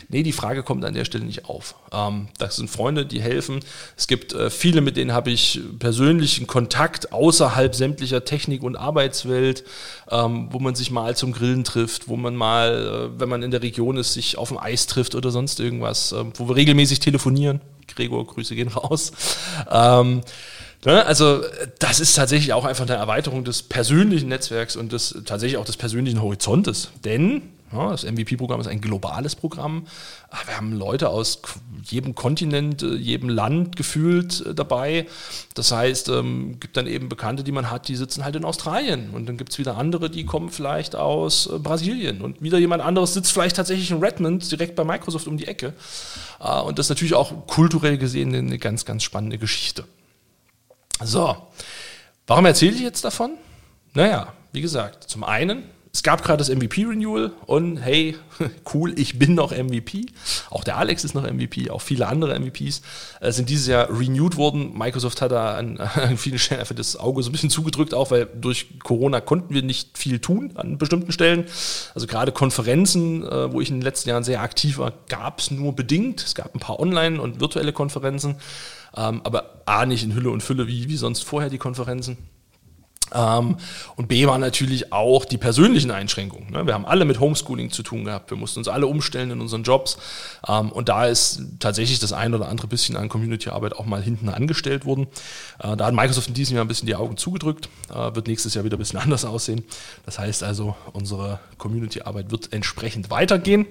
Nee, 0.08 0.22
die 0.22 0.32
Frage 0.32 0.62
kommt 0.62 0.84
an 0.84 0.94
der 0.94 1.04
Stelle 1.04 1.24
nicht 1.24 1.46
auf. 1.46 1.74
Ähm, 1.92 2.28
das 2.38 2.56
sind 2.56 2.70
Freunde, 2.70 3.06
die 3.06 3.20
helfen. 3.20 3.60
Es 3.96 4.06
gibt 4.06 4.32
äh, 4.32 4.50
viele, 4.50 4.80
mit 4.80 4.96
denen 4.96 5.12
habe 5.12 5.30
ich 5.30 5.60
persönlichen 5.78 6.46
Kontakt 6.46 7.12
außerhalb 7.12 7.74
sämtlicher 7.74 8.24
Technik- 8.24 8.62
und 8.62 8.76
Arbeitswelt, 8.76 9.64
ähm, 10.10 10.48
wo 10.50 10.58
man 10.58 10.74
sich 10.74 10.90
mal 10.90 11.16
zum 11.16 11.32
Grillen 11.32 11.64
trifft, 11.64 12.08
wo 12.08 12.16
man 12.16 12.34
mal, 12.34 13.10
äh, 13.14 13.20
wenn 13.20 13.28
man 13.28 13.42
in 13.42 13.50
der 13.50 13.62
Region 13.62 13.96
ist, 13.96 14.14
sich 14.14 14.38
auf 14.38 14.48
dem 14.48 14.58
Eis 14.58 14.86
trifft 14.86 15.14
oder 15.14 15.30
sonst 15.30 15.60
irgendwas, 15.60 16.12
äh, 16.12 16.24
wo 16.34 16.48
wir 16.48 16.56
regelmäßig 16.56 17.00
telefonieren. 17.00 17.60
Gregor, 17.86 18.26
Grüße 18.26 18.54
gehen 18.54 18.68
raus. 18.68 19.12
Ähm, 19.70 20.22
ne, 20.84 21.04
also 21.06 21.42
das 21.78 22.00
ist 22.00 22.14
tatsächlich 22.14 22.52
auch 22.52 22.64
einfach 22.64 22.86
eine 22.88 22.96
Erweiterung 22.96 23.44
des 23.44 23.62
persönlichen 23.62 24.28
Netzwerks 24.28 24.76
und 24.76 24.92
des, 24.92 25.16
tatsächlich 25.24 25.58
auch 25.58 25.64
des 25.64 25.76
persönlichen 25.76 26.22
Horizontes. 26.22 26.90
Denn 27.04 27.42
das 27.72 28.04
MVP-Programm 28.04 28.60
ist 28.60 28.66
ein 28.66 28.80
globales 28.80 29.36
Programm. 29.36 29.86
Ah, 30.28 30.38
wir 30.46 30.56
haben 30.56 30.72
Leute 30.72 31.08
aus 31.08 31.40
jedem 31.84 32.14
Kontinent, 32.14 32.82
äh, 32.82 32.94
jedem 32.94 33.28
Land 33.28 33.76
gefühlt 33.76 34.44
äh, 34.44 34.54
dabei. 34.54 35.06
Das 35.54 35.70
heißt, 35.70 36.08
es 36.08 36.18
ähm, 36.18 36.58
gibt 36.58 36.76
dann 36.76 36.86
eben 36.86 37.08
Bekannte, 37.08 37.44
die 37.44 37.52
man 37.52 37.70
hat, 37.70 37.86
die 37.86 37.94
sitzen 37.94 38.24
halt 38.24 38.34
in 38.34 38.44
Australien. 38.44 39.10
Und 39.10 39.26
dann 39.26 39.36
gibt 39.36 39.52
es 39.52 39.58
wieder 39.58 39.76
andere, 39.76 40.10
die 40.10 40.24
kommen 40.24 40.50
vielleicht 40.50 40.96
aus 40.96 41.46
äh, 41.46 41.58
Brasilien. 41.58 42.22
Und 42.22 42.42
wieder 42.42 42.58
jemand 42.58 42.82
anderes 42.82 43.14
sitzt 43.14 43.32
vielleicht 43.32 43.56
tatsächlich 43.56 43.90
in 43.92 43.98
Redmond, 44.02 44.50
direkt 44.50 44.74
bei 44.74 44.84
Microsoft 44.84 45.28
um 45.28 45.36
die 45.36 45.46
Ecke. 45.46 45.74
Ah, 46.40 46.60
und 46.60 46.78
das 46.78 46.86
ist 46.86 46.90
natürlich 46.90 47.14
auch 47.14 47.46
kulturell 47.46 47.98
gesehen 47.98 48.34
eine 48.34 48.58
ganz, 48.58 48.84
ganz 48.84 49.04
spannende 49.04 49.38
Geschichte. 49.38 49.84
So, 51.02 51.36
warum 52.26 52.46
erzähle 52.46 52.74
ich 52.74 52.82
jetzt 52.82 53.04
davon? 53.04 53.32
Naja, 53.94 54.32
wie 54.52 54.60
gesagt, 54.60 55.04
zum 55.04 55.24
einen 55.24 55.62
es 55.92 56.04
gab 56.04 56.22
gerade 56.22 56.38
das 56.38 56.48
MVP-Renewal 56.48 57.32
und 57.46 57.76
hey, 57.78 58.16
cool, 58.74 58.96
ich 58.96 59.18
bin 59.18 59.34
noch 59.34 59.50
MVP. 59.50 60.06
Auch 60.48 60.62
der 60.62 60.76
Alex 60.76 61.02
ist 61.02 61.14
noch 61.14 61.28
MVP, 61.28 61.68
auch 61.70 61.82
viele 61.82 62.06
andere 62.06 62.38
MVPs 62.38 62.82
äh, 63.20 63.32
sind 63.32 63.48
dieses 63.48 63.66
Jahr 63.66 63.88
renewed 63.90 64.36
worden. 64.36 64.78
Microsoft 64.78 65.20
hat 65.20 65.32
da 65.32 65.56
an, 65.56 65.78
an 65.78 66.16
vielen 66.16 66.38
Stellen 66.38 66.60
einfach 66.60 66.76
das 66.76 66.96
Auge 66.96 67.22
so 67.24 67.30
ein 67.30 67.32
bisschen 67.32 67.50
zugedrückt, 67.50 67.92
auch 67.92 68.12
weil 68.12 68.26
durch 68.26 68.78
Corona 68.84 69.20
konnten 69.20 69.52
wir 69.52 69.62
nicht 69.62 69.98
viel 69.98 70.20
tun 70.20 70.52
an 70.54 70.78
bestimmten 70.78 71.10
Stellen. 71.10 71.46
Also 71.94 72.06
gerade 72.06 72.30
Konferenzen, 72.30 73.24
äh, 73.24 73.52
wo 73.52 73.60
ich 73.60 73.68
in 73.68 73.76
den 73.76 73.82
letzten 73.82 74.10
Jahren 74.10 74.22
sehr 74.22 74.42
aktiv 74.42 74.78
war, 74.78 74.92
gab 75.08 75.40
es 75.40 75.50
nur 75.50 75.74
bedingt. 75.74 76.22
Es 76.22 76.36
gab 76.36 76.54
ein 76.54 76.60
paar 76.60 76.78
Online- 76.78 77.20
und 77.20 77.40
virtuelle 77.40 77.72
Konferenzen, 77.72 78.36
ähm, 78.96 79.22
aber 79.24 79.62
A 79.66 79.86
nicht 79.86 80.04
in 80.04 80.14
Hülle 80.14 80.30
und 80.30 80.42
Fülle 80.42 80.68
wie, 80.68 80.88
wie 80.88 80.96
sonst 80.96 81.24
vorher 81.24 81.50
die 81.50 81.58
Konferenzen. 81.58 82.16
Ähm, 83.14 83.56
und 83.96 84.08
B 84.08 84.26
war 84.26 84.38
natürlich 84.38 84.92
auch 84.92 85.24
die 85.24 85.38
persönlichen 85.38 85.90
Einschränkungen. 85.90 86.50
Ne? 86.50 86.66
Wir 86.66 86.74
haben 86.74 86.86
alle 86.86 87.04
mit 87.04 87.20
Homeschooling 87.20 87.70
zu 87.70 87.82
tun 87.82 88.04
gehabt. 88.04 88.30
Wir 88.30 88.36
mussten 88.36 88.60
uns 88.60 88.68
alle 88.68 88.86
umstellen 88.86 89.30
in 89.30 89.40
unseren 89.40 89.62
Jobs. 89.62 89.98
Ähm, 90.46 90.72
und 90.72 90.88
da 90.88 91.06
ist 91.06 91.42
tatsächlich 91.58 91.98
das 91.98 92.12
ein 92.12 92.34
oder 92.34 92.48
andere 92.48 92.66
bisschen 92.66 92.96
an 92.96 93.08
Community-Arbeit 93.08 93.76
auch 93.76 93.86
mal 93.86 94.02
hinten 94.02 94.28
angestellt 94.28 94.84
worden. 94.84 95.06
Äh, 95.58 95.76
da 95.76 95.86
hat 95.86 95.94
Microsoft 95.94 96.28
in 96.28 96.34
diesem 96.34 96.56
Jahr 96.56 96.64
ein 96.64 96.68
bisschen 96.68 96.86
die 96.86 96.96
Augen 96.96 97.16
zugedrückt. 97.16 97.68
Äh, 97.90 98.14
wird 98.14 98.26
nächstes 98.26 98.54
Jahr 98.54 98.64
wieder 98.64 98.76
ein 98.76 98.80
bisschen 98.80 98.98
anders 99.00 99.24
aussehen. 99.24 99.64
Das 100.06 100.18
heißt 100.18 100.42
also, 100.42 100.76
unsere 100.92 101.40
Community-Arbeit 101.58 102.30
wird 102.30 102.52
entsprechend 102.52 103.10
weitergehen. 103.10 103.66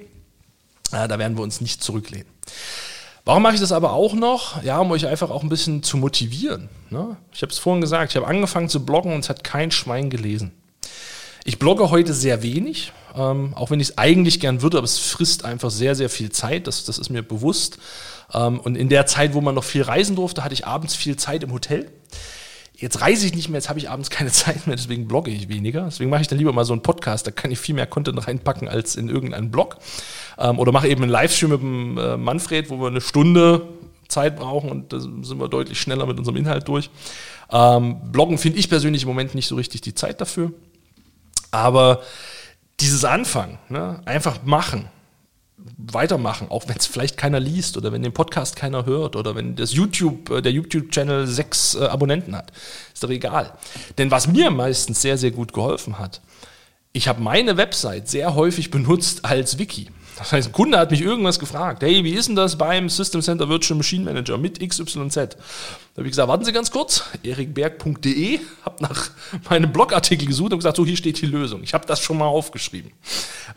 Äh, 0.92 1.08
da 1.08 1.20
werden 1.20 1.38
wir 1.38 1.44
uns 1.44 1.62
nicht 1.62 1.84
zurücklehnen. 1.84 2.28
Warum 3.30 3.44
mache 3.44 3.54
ich 3.54 3.60
das 3.60 3.72
aber 3.72 3.94
auch 3.94 4.16
noch? 4.16 4.64
Ja, 4.64 4.80
um 4.80 4.90
euch 4.90 5.06
einfach 5.06 5.30
auch 5.30 5.44
ein 5.44 5.50
bisschen 5.50 5.84
zu 5.84 5.98
motivieren. 5.98 6.68
Ne? 6.90 7.16
Ich 7.32 7.44
habe 7.44 7.52
es 7.52 7.60
vorhin 7.60 7.80
gesagt, 7.80 8.12
ich 8.12 8.16
habe 8.16 8.26
angefangen 8.26 8.70
zu 8.70 8.84
bloggen 8.84 9.14
und 9.14 9.20
es 9.20 9.30
hat 9.30 9.44
kein 9.44 9.70
Schwein 9.70 10.10
gelesen. 10.10 10.52
Ich 11.46 11.60
blogge 11.60 11.92
heute 11.92 12.16
sehr 12.16 12.42
wenig, 12.42 12.92
ähm, 13.16 13.54
auch 13.54 13.70
wenn 13.70 13.80
ich 13.80 13.90
es 13.90 13.98
eigentlich 14.00 14.40
gern 14.40 14.64
würde, 14.64 14.80
aber 14.80 14.86
es 14.86 14.98
frisst 14.98 15.46
einfach 15.46 15.70
sehr, 15.70 15.94
sehr 15.94 16.10
viel 16.10 16.32
Zeit, 16.32 16.66
das, 16.66 16.86
das 16.86 16.98
ist 16.98 17.12
mir 17.12 17.22
bewusst. 17.22 17.78
Ähm, 18.34 18.60
und 18.60 18.76
in 18.76 18.90
der 18.90 19.06
Zeit, 19.06 19.36
wo 19.36 19.42
man 19.42 19.54
noch 19.54 19.64
viel 19.64 19.84
reisen 19.84 20.16
durfte, 20.16 20.44
hatte 20.44 20.56
ich 20.56 20.66
abends 20.66 20.96
viel 20.96 21.16
Zeit 21.16 21.44
im 21.44 21.54
Hotel. 21.54 21.92
Jetzt 22.80 23.02
reise 23.02 23.26
ich 23.26 23.36
nicht 23.36 23.50
mehr, 23.50 23.58
jetzt 23.58 23.68
habe 23.68 23.80
ich 23.80 23.90
abends 23.90 24.10
keine 24.10 24.32
Zeit 24.32 24.68
mehr, 24.68 24.76
deswegen 24.76 25.08
blogge 25.08 25.32
ich 25.32 25.50
weniger. 25.50 25.86
Deswegen 25.86 26.10
mache 26.10 26.22
ich 26.22 26.28
dann 26.28 26.38
lieber 26.38 26.54
mal 26.54 26.66
so 26.66 26.74
einen 26.74 26.82
Podcast, 26.82 27.28
da 27.28 27.32
kann 27.32 27.52
ich 27.52 27.60
viel 27.60 27.76
mehr 27.76 27.88
Content 27.88 28.26
reinpacken 28.26 28.68
als 28.68 28.96
in 28.96 29.10
irgendeinen 29.10 29.52
Blog. 29.52 29.78
Ähm, 30.38 30.60
oder 30.60 30.72
mache 30.72 30.88
eben 30.88 31.04
einen 31.04 31.12
Livestream 31.12 31.52
mit 31.52 31.62
dem 31.62 31.98
äh, 31.98 32.18
Manfred, 32.18 32.70
wo 32.70 32.80
wir 32.80 32.88
eine 32.88 33.02
Stunde 33.02 33.68
Zeit 34.08 34.38
brauchen 34.38 34.72
und 34.72 34.92
da 34.92 35.00
sind 35.00 35.40
wir 35.40 35.48
deutlich 35.48 35.80
schneller 35.80 36.06
mit 36.06 36.18
unserem 36.18 36.38
Inhalt 36.38 36.68
durch. 36.68 36.90
Ähm, 37.52 38.12
Bloggen 38.12 38.38
finde 38.38 38.58
ich 38.58 38.70
persönlich 38.70 39.04
im 39.04 39.10
Moment 39.10 39.36
nicht 39.36 39.48
so 39.48 39.56
richtig 39.56 39.82
die 39.82 39.94
Zeit 39.94 40.20
dafür. 40.22 40.52
Aber 41.52 42.02
dieses 42.80 43.06
Anfangen, 43.06 43.60
ne, 43.70 44.02
einfach 44.06 44.44
machen, 44.44 44.90
weitermachen, 45.78 46.48
auch 46.50 46.68
wenn 46.68 46.78
es 46.78 46.86
vielleicht 46.86 47.18
keiner 47.18 47.40
liest 47.40 47.78
oder 47.78 47.92
wenn 47.92 48.04
den 48.04 48.14
Podcast 48.14 48.56
keiner 48.56 48.86
hört 48.86 49.16
oder 49.16 49.36
wenn 49.36 49.56
das 49.56 49.74
YouTube, 49.74 50.30
äh, 50.30 50.42
der 50.42 50.52
YouTube-Channel 50.52 51.28
sechs 51.28 51.76
äh, 51.76 51.86
Abonnenten 51.86 52.36
hat. 52.36 52.52
Ist 52.94 53.04
doch 53.04 53.10
egal. 53.10 53.54
Denn 53.98 54.12
was 54.12 54.28
mir 54.28 54.52
meistens 54.52 55.02
sehr, 55.02 55.18
sehr 55.18 55.32
gut 55.32 55.54
geholfen 55.54 56.00
hat, 56.00 56.22
ich 56.92 57.08
habe 57.08 57.22
meine 57.22 57.58
Website 57.58 58.08
sehr 58.08 58.36
häufig 58.36 58.72
benutzt 58.72 59.26
als 59.26 59.60
Wiki. 59.60 59.90
Das 60.20 60.34
heißt, 60.34 60.50
ein 60.50 60.52
Kunde 60.52 60.78
hat 60.78 60.92
mich 60.92 61.02
irgendwas 61.02 61.40
gefragt. 61.40 61.82
Hey, 61.82 62.04
wie 62.04 62.12
ist 62.12 62.28
denn 62.28 62.36
das 62.36 62.58
beim 62.58 62.90
System 62.90 63.22
Center 63.22 63.48
Virtual 63.48 63.78
Machine 63.78 64.04
Manager 64.04 64.38
mit 64.38 64.60
XYZ? 64.60 65.16
Da 65.16 65.28
habe 65.96 66.08
ich 66.08 66.12
gesagt, 66.12 66.28
warten 66.28 66.44
Sie 66.44 66.52
ganz 66.52 66.72
kurz, 66.72 67.06
erikberg.de, 67.24 68.40
habe 68.66 68.84
nach 68.84 69.12
meinem 69.50 69.72
Blogartikel 69.72 70.28
gesucht 70.28 70.52
und 70.52 70.60
gesagt, 70.60 70.76
so 70.76 70.86
hier 70.86 70.98
steht 70.98 71.22
die 71.22 71.26
Lösung. 71.26 71.64
Ich 71.64 71.74
habe 71.74 71.86
das 71.86 72.02
schon 72.02 72.18
mal 72.18 72.26
aufgeschrieben. 72.26 72.92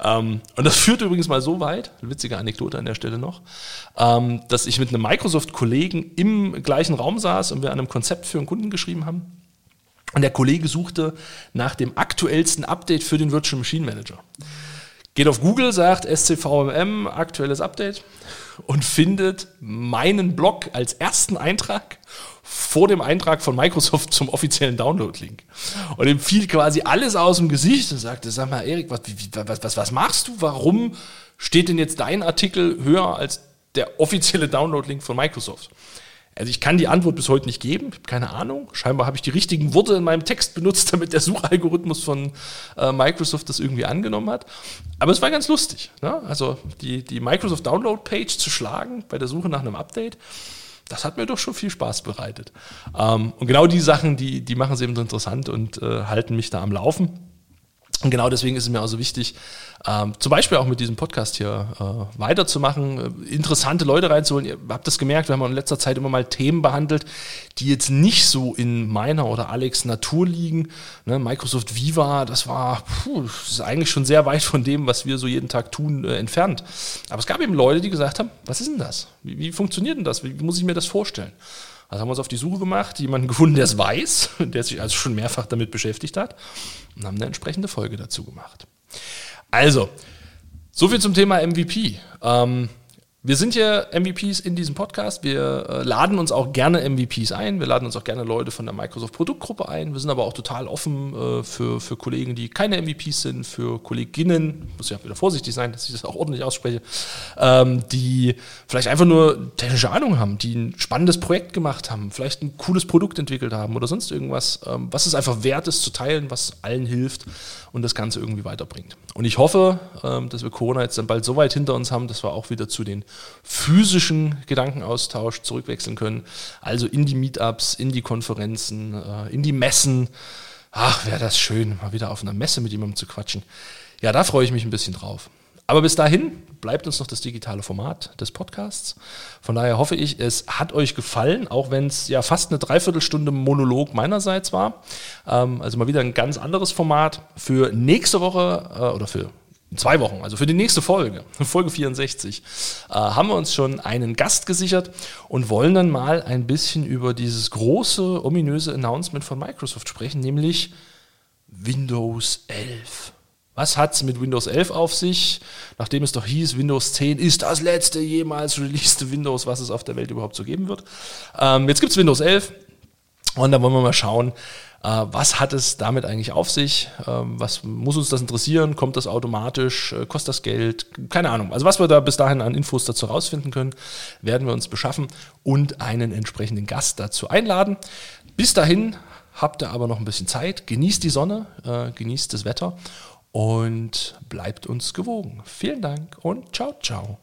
Ähm, 0.02 0.40
und 0.54 0.64
das 0.64 0.76
führt 0.76 1.02
übrigens 1.02 1.26
mal 1.26 1.42
so 1.42 1.58
weit, 1.58 1.90
witzige 2.00 2.38
Anekdote 2.38 2.78
an 2.78 2.84
der 2.84 2.94
Stelle 2.94 3.18
noch, 3.18 3.40
ähm, 3.98 4.42
dass 4.46 4.66
ich 4.66 4.78
mit 4.78 4.90
einem 4.90 5.02
Microsoft-Kollegen 5.02 6.12
im 6.14 6.62
gleichen 6.62 6.94
Raum 6.94 7.18
saß 7.18 7.50
und 7.50 7.62
wir 7.62 7.72
an 7.72 7.80
einem 7.80 7.88
Konzept 7.88 8.24
für 8.24 8.38
einen 8.38 8.46
Kunden 8.46 8.70
geschrieben 8.70 9.04
haben. 9.04 9.42
Und 10.14 10.22
der 10.22 10.30
Kollege 10.30 10.68
suchte 10.68 11.14
nach 11.54 11.74
dem 11.74 11.98
aktuellsten 11.98 12.64
Update 12.64 13.02
für 13.02 13.18
den 13.18 13.32
Virtual 13.32 13.58
Machine 13.58 13.84
Manager. 13.84 14.18
Geht 15.14 15.28
auf 15.28 15.42
Google, 15.42 15.72
sagt 15.74 16.06
SCVMM, 16.06 17.06
aktuelles 17.06 17.60
Update 17.60 18.02
und 18.66 18.82
findet 18.82 19.46
meinen 19.60 20.34
Blog 20.36 20.70
als 20.72 20.94
ersten 20.94 21.36
Eintrag 21.36 21.98
vor 22.42 22.88
dem 22.88 23.02
Eintrag 23.02 23.42
von 23.42 23.54
Microsoft 23.54 24.14
zum 24.14 24.30
offiziellen 24.30 24.78
Download-Link. 24.78 25.42
Und 25.98 26.08
ihm 26.08 26.18
fiel 26.18 26.46
quasi 26.46 26.82
alles 26.82 27.14
aus 27.14 27.36
dem 27.36 27.50
Gesicht 27.50 27.92
und 27.92 27.98
sagte, 27.98 28.30
sag 28.30 28.48
mal, 28.48 28.66
Erik, 28.66 28.88
was, 28.88 29.00
was, 29.34 29.62
was, 29.62 29.76
was 29.76 29.90
machst 29.92 30.28
du? 30.28 30.32
Warum 30.38 30.96
steht 31.36 31.68
denn 31.68 31.78
jetzt 31.78 32.00
dein 32.00 32.22
Artikel 32.22 32.82
höher 32.82 33.16
als 33.16 33.42
der 33.74 34.00
offizielle 34.00 34.48
Download-Link 34.48 35.02
von 35.02 35.16
Microsoft? 35.16 35.70
Also 36.34 36.48
ich 36.48 36.60
kann 36.60 36.78
die 36.78 36.88
Antwort 36.88 37.16
bis 37.16 37.28
heute 37.28 37.46
nicht 37.46 37.60
geben, 37.60 37.88
ich 37.88 37.94
habe 37.94 38.06
keine 38.06 38.30
Ahnung. 38.30 38.68
Scheinbar 38.72 39.06
habe 39.06 39.16
ich 39.16 39.22
die 39.22 39.30
richtigen 39.30 39.74
Worte 39.74 39.94
in 39.94 40.04
meinem 40.04 40.24
Text 40.24 40.54
benutzt, 40.54 40.92
damit 40.92 41.12
der 41.12 41.20
Suchalgorithmus 41.20 42.02
von 42.02 42.32
äh, 42.76 42.92
Microsoft 42.92 43.48
das 43.48 43.60
irgendwie 43.60 43.84
angenommen 43.84 44.30
hat. 44.30 44.46
Aber 44.98 45.12
es 45.12 45.20
war 45.20 45.30
ganz 45.30 45.48
lustig. 45.48 45.90
Ne? 46.00 46.22
Also 46.26 46.58
die, 46.80 47.04
die 47.04 47.20
Microsoft 47.20 47.66
Download 47.66 48.00
Page 48.02 48.36
zu 48.36 48.50
schlagen 48.50 49.04
bei 49.08 49.18
der 49.18 49.28
Suche 49.28 49.48
nach 49.48 49.60
einem 49.60 49.76
Update, 49.76 50.16
das 50.88 51.04
hat 51.04 51.16
mir 51.16 51.26
doch 51.26 51.38
schon 51.38 51.54
viel 51.54 51.70
Spaß 51.70 52.02
bereitet. 52.02 52.52
Ähm, 52.98 53.32
und 53.38 53.46
genau 53.46 53.66
die 53.66 53.80
Sachen, 53.80 54.16
die, 54.16 54.42
die 54.42 54.54
machen 54.54 54.72
es 54.72 54.80
eben 54.80 54.94
so 54.94 55.02
interessant 55.02 55.48
und 55.48 55.80
äh, 55.82 56.04
halten 56.04 56.36
mich 56.36 56.50
da 56.50 56.62
am 56.62 56.72
Laufen. 56.72 57.31
Und 58.02 58.10
genau 58.10 58.28
deswegen 58.28 58.56
ist 58.56 58.64
es 58.64 58.68
mir 58.68 58.80
auch 58.80 58.88
so 58.88 58.98
wichtig, 58.98 59.34
ähm, 59.86 60.12
zum 60.18 60.30
Beispiel 60.30 60.58
auch 60.58 60.66
mit 60.66 60.80
diesem 60.80 60.96
Podcast 60.96 61.36
hier 61.36 61.66
äh, 61.78 62.20
weiterzumachen, 62.20 63.26
äh, 63.28 63.34
interessante 63.34 63.84
Leute 63.84 64.10
reinzuholen. 64.10 64.46
Ihr 64.46 64.58
habt 64.68 64.86
das 64.86 64.98
gemerkt, 64.98 65.28
wir 65.28 65.34
haben 65.34 65.44
in 65.44 65.52
letzter 65.52 65.78
Zeit 65.78 65.96
immer 65.96 66.08
mal 66.08 66.24
Themen 66.24 66.62
behandelt, 66.62 67.04
die 67.58 67.68
jetzt 67.68 67.90
nicht 67.90 68.26
so 68.26 68.54
in 68.54 68.88
meiner 68.88 69.26
oder 69.26 69.50
Alex 69.50 69.84
Natur 69.84 70.26
liegen. 70.26 70.68
Ne, 71.04 71.18
Microsoft 71.18 71.74
Viva, 71.76 72.24
das 72.24 72.46
war 72.48 72.82
puh, 73.04 73.22
das 73.22 73.52
ist 73.52 73.60
eigentlich 73.60 73.90
schon 73.90 74.04
sehr 74.04 74.26
weit 74.26 74.42
von 74.42 74.64
dem, 74.64 74.86
was 74.86 75.06
wir 75.06 75.18
so 75.18 75.26
jeden 75.26 75.48
Tag 75.48 75.72
tun, 75.72 76.04
äh, 76.04 76.16
entfernt. 76.16 76.64
Aber 77.10 77.20
es 77.20 77.26
gab 77.26 77.40
eben 77.40 77.54
Leute, 77.54 77.80
die 77.80 77.90
gesagt 77.90 78.18
haben, 78.18 78.30
was 78.46 78.60
ist 78.60 78.68
denn 78.68 78.78
das? 78.78 79.08
Wie, 79.22 79.38
wie 79.38 79.52
funktioniert 79.52 79.96
denn 79.96 80.04
das? 80.04 80.24
Wie, 80.24 80.38
wie 80.38 80.44
muss 80.44 80.58
ich 80.58 80.64
mir 80.64 80.74
das 80.74 80.86
vorstellen? 80.86 81.32
Also 81.92 82.00
haben 82.00 82.08
wir 82.08 82.12
uns 82.12 82.20
auf 82.20 82.28
die 82.28 82.38
Suche 82.38 82.58
gemacht, 82.58 83.00
jemanden 83.00 83.28
gefunden, 83.28 83.54
der 83.54 83.64
es 83.64 83.76
weiß, 83.76 84.30
der 84.38 84.62
sich 84.62 84.80
also 84.80 84.96
schon 84.96 85.14
mehrfach 85.14 85.44
damit 85.44 85.70
beschäftigt 85.70 86.16
hat 86.16 86.36
und 86.96 87.04
haben 87.04 87.16
eine 87.16 87.26
entsprechende 87.26 87.68
Folge 87.68 87.98
dazu 87.98 88.24
gemacht. 88.24 88.66
Also, 89.50 89.90
so 90.70 90.88
viel 90.88 91.00
zum 91.00 91.12
Thema 91.12 91.46
MVP. 91.46 91.98
Ähm, 92.22 92.70
wir 93.24 93.36
sind 93.36 93.54
ja 93.54 93.86
MVPs 93.92 94.40
in 94.40 94.56
diesem 94.56 94.74
Podcast. 94.74 95.22
Wir 95.22 95.68
äh, 95.68 95.82
laden 95.84 96.18
uns 96.18 96.32
auch 96.32 96.52
gerne 96.52 96.80
MVPs 96.90 97.30
ein. 97.30 97.60
Wir 97.60 97.68
laden 97.68 97.86
uns 97.86 97.94
auch 97.94 98.02
gerne 98.02 98.24
Leute 98.24 98.50
von 98.50 98.66
der 98.66 98.74
Microsoft 98.74 99.14
Produktgruppe 99.14 99.68
ein. 99.68 99.92
Wir 99.92 100.00
sind 100.00 100.10
aber 100.10 100.24
auch 100.24 100.32
total 100.32 100.66
offen 100.66 101.14
äh, 101.14 101.44
für, 101.44 101.80
für 101.80 101.96
Kollegen, 101.96 102.34
die 102.34 102.48
keine 102.48 102.82
MVPs 102.82 103.22
sind, 103.22 103.46
für 103.46 103.78
Kolleginnen, 103.78 104.68
muss 104.76 104.90
ja 104.90 104.98
wieder 105.04 105.14
vorsichtig 105.14 105.54
sein, 105.54 105.70
dass 105.70 105.86
ich 105.86 105.92
das 105.92 106.04
auch 106.04 106.16
ordentlich 106.16 106.42
ausspreche, 106.42 106.82
ähm, 107.38 107.84
die 107.92 108.34
vielleicht 108.66 108.88
einfach 108.88 109.04
nur 109.04 109.56
technische 109.56 109.90
Ahnung 109.90 110.18
haben, 110.18 110.38
die 110.38 110.56
ein 110.56 110.74
spannendes 110.76 111.20
Projekt 111.20 111.52
gemacht 111.52 111.92
haben, 111.92 112.10
vielleicht 112.10 112.42
ein 112.42 112.56
cooles 112.56 112.86
Produkt 112.86 113.20
entwickelt 113.20 113.52
haben 113.52 113.76
oder 113.76 113.86
sonst 113.86 114.10
irgendwas, 114.10 114.58
ähm, 114.66 114.88
was 114.90 115.06
es 115.06 115.14
einfach 115.14 115.44
wert 115.44 115.68
ist 115.68 115.82
zu 115.82 115.90
teilen, 115.90 116.28
was 116.32 116.54
allen 116.62 116.86
hilft 116.86 117.26
und 117.70 117.82
das 117.82 117.94
Ganze 117.94 118.18
irgendwie 118.18 118.44
weiterbringt. 118.44 118.96
Und 119.14 119.26
ich 119.26 119.38
hoffe, 119.38 119.78
ähm, 120.02 120.28
dass 120.28 120.42
wir 120.42 120.50
Corona 120.50 120.82
jetzt 120.82 120.98
dann 120.98 121.06
bald 121.06 121.24
so 121.24 121.36
weit 121.36 121.52
hinter 121.52 121.74
uns 121.74 121.92
haben, 121.92 122.08
dass 122.08 122.24
wir 122.24 122.32
auch 122.32 122.50
wieder 122.50 122.68
zu 122.68 122.82
den 122.82 123.04
physischen 123.42 124.36
Gedankenaustausch 124.46 125.42
zurückwechseln 125.42 125.96
können. 125.96 126.24
Also 126.60 126.86
in 126.86 127.06
die 127.06 127.14
Meetups, 127.14 127.74
in 127.74 127.92
die 127.92 128.02
Konferenzen, 128.02 128.94
äh, 128.94 129.28
in 129.30 129.42
die 129.42 129.52
Messen. 129.52 130.08
Ach, 130.70 131.06
wäre 131.06 131.18
das 131.18 131.38
schön, 131.38 131.78
mal 131.82 131.92
wieder 131.92 132.10
auf 132.10 132.22
einer 132.22 132.32
Messe 132.32 132.60
mit 132.60 132.72
jemandem 132.72 132.96
zu 132.96 133.06
quatschen. 133.06 133.42
Ja, 134.00 134.12
da 134.12 134.24
freue 134.24 134.44
ich 134.44 134.52
mich 134.52 134.64
ein 134.64 134.70
bisschen 134.70 134.94
drauf. 134.94 135.30
Aber 135.66 135.82
bis 135.82 135.94
dahin 135.94 136.42
bleibt 136.60 136.86
uns 136.86 136.98
noch 136.98 137.06
das 137.06 137.20
digitale 137.20 137.62
Format 137.62 138.18
des 138.20 138.30
Podcasts. 138.30 138.96
Von 139.40 139.54
daher 139.54 139.78
hoffe 139.78 139.96
ich, 139.96 140.18
es 140.18 140.44
hat 140.48 140.72
euch 140.72 140.94
gefallen, 140.94 141.48
auch 141.48 141.70
wenn 141.70 141.86
es 141.86 142.08
ja 142.08 142.22
fast 142.22 142.50
eine 142.50 142.58
Dreiviertelstunde 142.58 143.32
Monolog 143.32 143.94
meinerseits 143.94 144.52
war. 144.52 144.82
Ähm, 145.26 145.62
also 145.62 145.78
mal 145.78 145.86
wieder 145.86 146.00
ein 146.00 146.14
ganz 146.14 146.38
anderes 146.38 146.72
Format 146.72 147.22
für 147.36 147.72
nächste 147.72 148.20
Woche 148.20 148.70
äh, 148.74 148.94
oder 148.94 149.06
für 149.06 149.30
in 149.72 149.78
zwei 149.78 150.00
Wochen, 150.00 150.20
also 150.22 150.36
für 150.36 150.44
die 150.44 150.52
nächste 150.52 150.82
Folge, 150.82 151.24
Folge 151.40 151.70
64, 151.70 152.42
äh, 152.90 152.92
haben 152.92 153.28
wir 153.28 153.34
uns 153.34 153.54
schon 153.54 153.80
einen 153.80 154.14
Gast 154.14 154.44
gesichert 154.44 154.90
und 155.28 155.48
wollen 155.48 155.72
dann 155.72 155.90
mal 155.90 156.22
ein 156.22 156.46
bisschen 156.46 156.84
über 156.84 157.14
dieses 157.14 157.50
große, 157.50 158.22
ominöse 158.22 158.74
Announcement 158.74 159.24
von 159.24 159.38
Microsoft 159.38 159.88
sprechen, 159.88 160.20
nämlich 160.20 160.74
Windows 161.48 162.44
11. 162.48 163.14
Was 163.54 163.78
hat 163.78 163.94
es 163.94 164.02
mit 164.02 164.20
Windows 164.20 164.46
11 164.46 164.70
auf 164.70 164.94
sich? 164.94 165.40
Nachdem 165.78 166.02
es 166.02 166.12
doch 166.12 166.26
hieß, 166.26 166.58
Windows 166.58 166.92
10 166.92 167.18
ist 167.18 167.40
das 167.40 167.62
letzte 167.62 168.00
jemals 168.00 168.58
released 168.58 169.10
Windows, 169.10 169.46
was 169.46 169.60
es 169.60 169.70
auf 169.70 169.84
der 169.84 169.96
Welt 169.96 170.10
überhaupt 170.10 170.36
so 170.36 170.44
geben 170.44 170.68
wird. 170.68 170.84
Ähm, 171.38 171.66
jetzt 171.68 171.80
gibt 171.80 171.92
es 171.92 171.96
Windows 171.96 172.20
11 172.20 172.52
und 173.36 173.52
da 173.52 173.62
wollen 173.62 173.72
wir 173.72 173.80
mal 173.80 173.92
schauen, 173.92 174.32
äh, 174.82 174.88
was 174.88 175.38
hat 175.38 175.52
es 175.52 175.76
damit 175.76 176.04
eigentlich 176.04 176.32
auf 176.32 176.50
sich? 176.50 176.90
Ähm, 177.06 177.38
was 177.38 177.62
muss 177.62 177.96
uns 177.96 178.08
das 178.08 178.20
interessieren? 178.20 178.76
Kommt 178.76 178.96
das 178.96 179.06
automatisch? 179.06 179.92
Äh, 179.92 180.06
kostet 180.06 180.28
das 180.28 180.42
Geld? 180.42 180.86
Keine 181.08 181.30
Ahnung. 181.30 181.52
Also 181.52 181.64
was 181.64 181.78
wir 181.78 181.88
da 181.88 182.00
bis 182.00 182.16
dahin 182.16 182.40
an 182.40 182.54
Infos 182.54 182.84
dazu 182.84 183.06
rausfinden 183.06 183.50
können, 183.52 183.74
werden 184.20 184.46
wir 184.46 184.52
uns 184.52 184.68
beschaffen 184.68 185.06
und 185.44 185.80
einen 185.80 186.12
entsprechenden 186.12 186.66
Gast 186.66 186.98
dazu 186.98 187.28
einladen. 187.28 187.76
Bis 188.36 188.54
dahin 188.54 188.96
habt 189.34 189.62
ihr 189.62 189.70
aber 189.70 189.86
noch 189.86 189.98
ein 189.98 190.04
bisschen 190.04 190.26
Zeit. 190.26 190.66
Genießt 190.66 191.02
die 191.04 191.10
Sonne, 191.10 191.46
äh, 191.64 191.92
genießt 191.92 192.32
das 192.32 192.44
Wetter 192.44 192.76
und 193.30 194.18
bleibt 194.28 194.66
uns 194.66 194.94
gewogen. 194.94 195.42
Vielen 195.44 195.80
Dank 195.80 196.18
und 196.22 196.54
ciao, 196.54 196.74
ciao. 196.82 197.21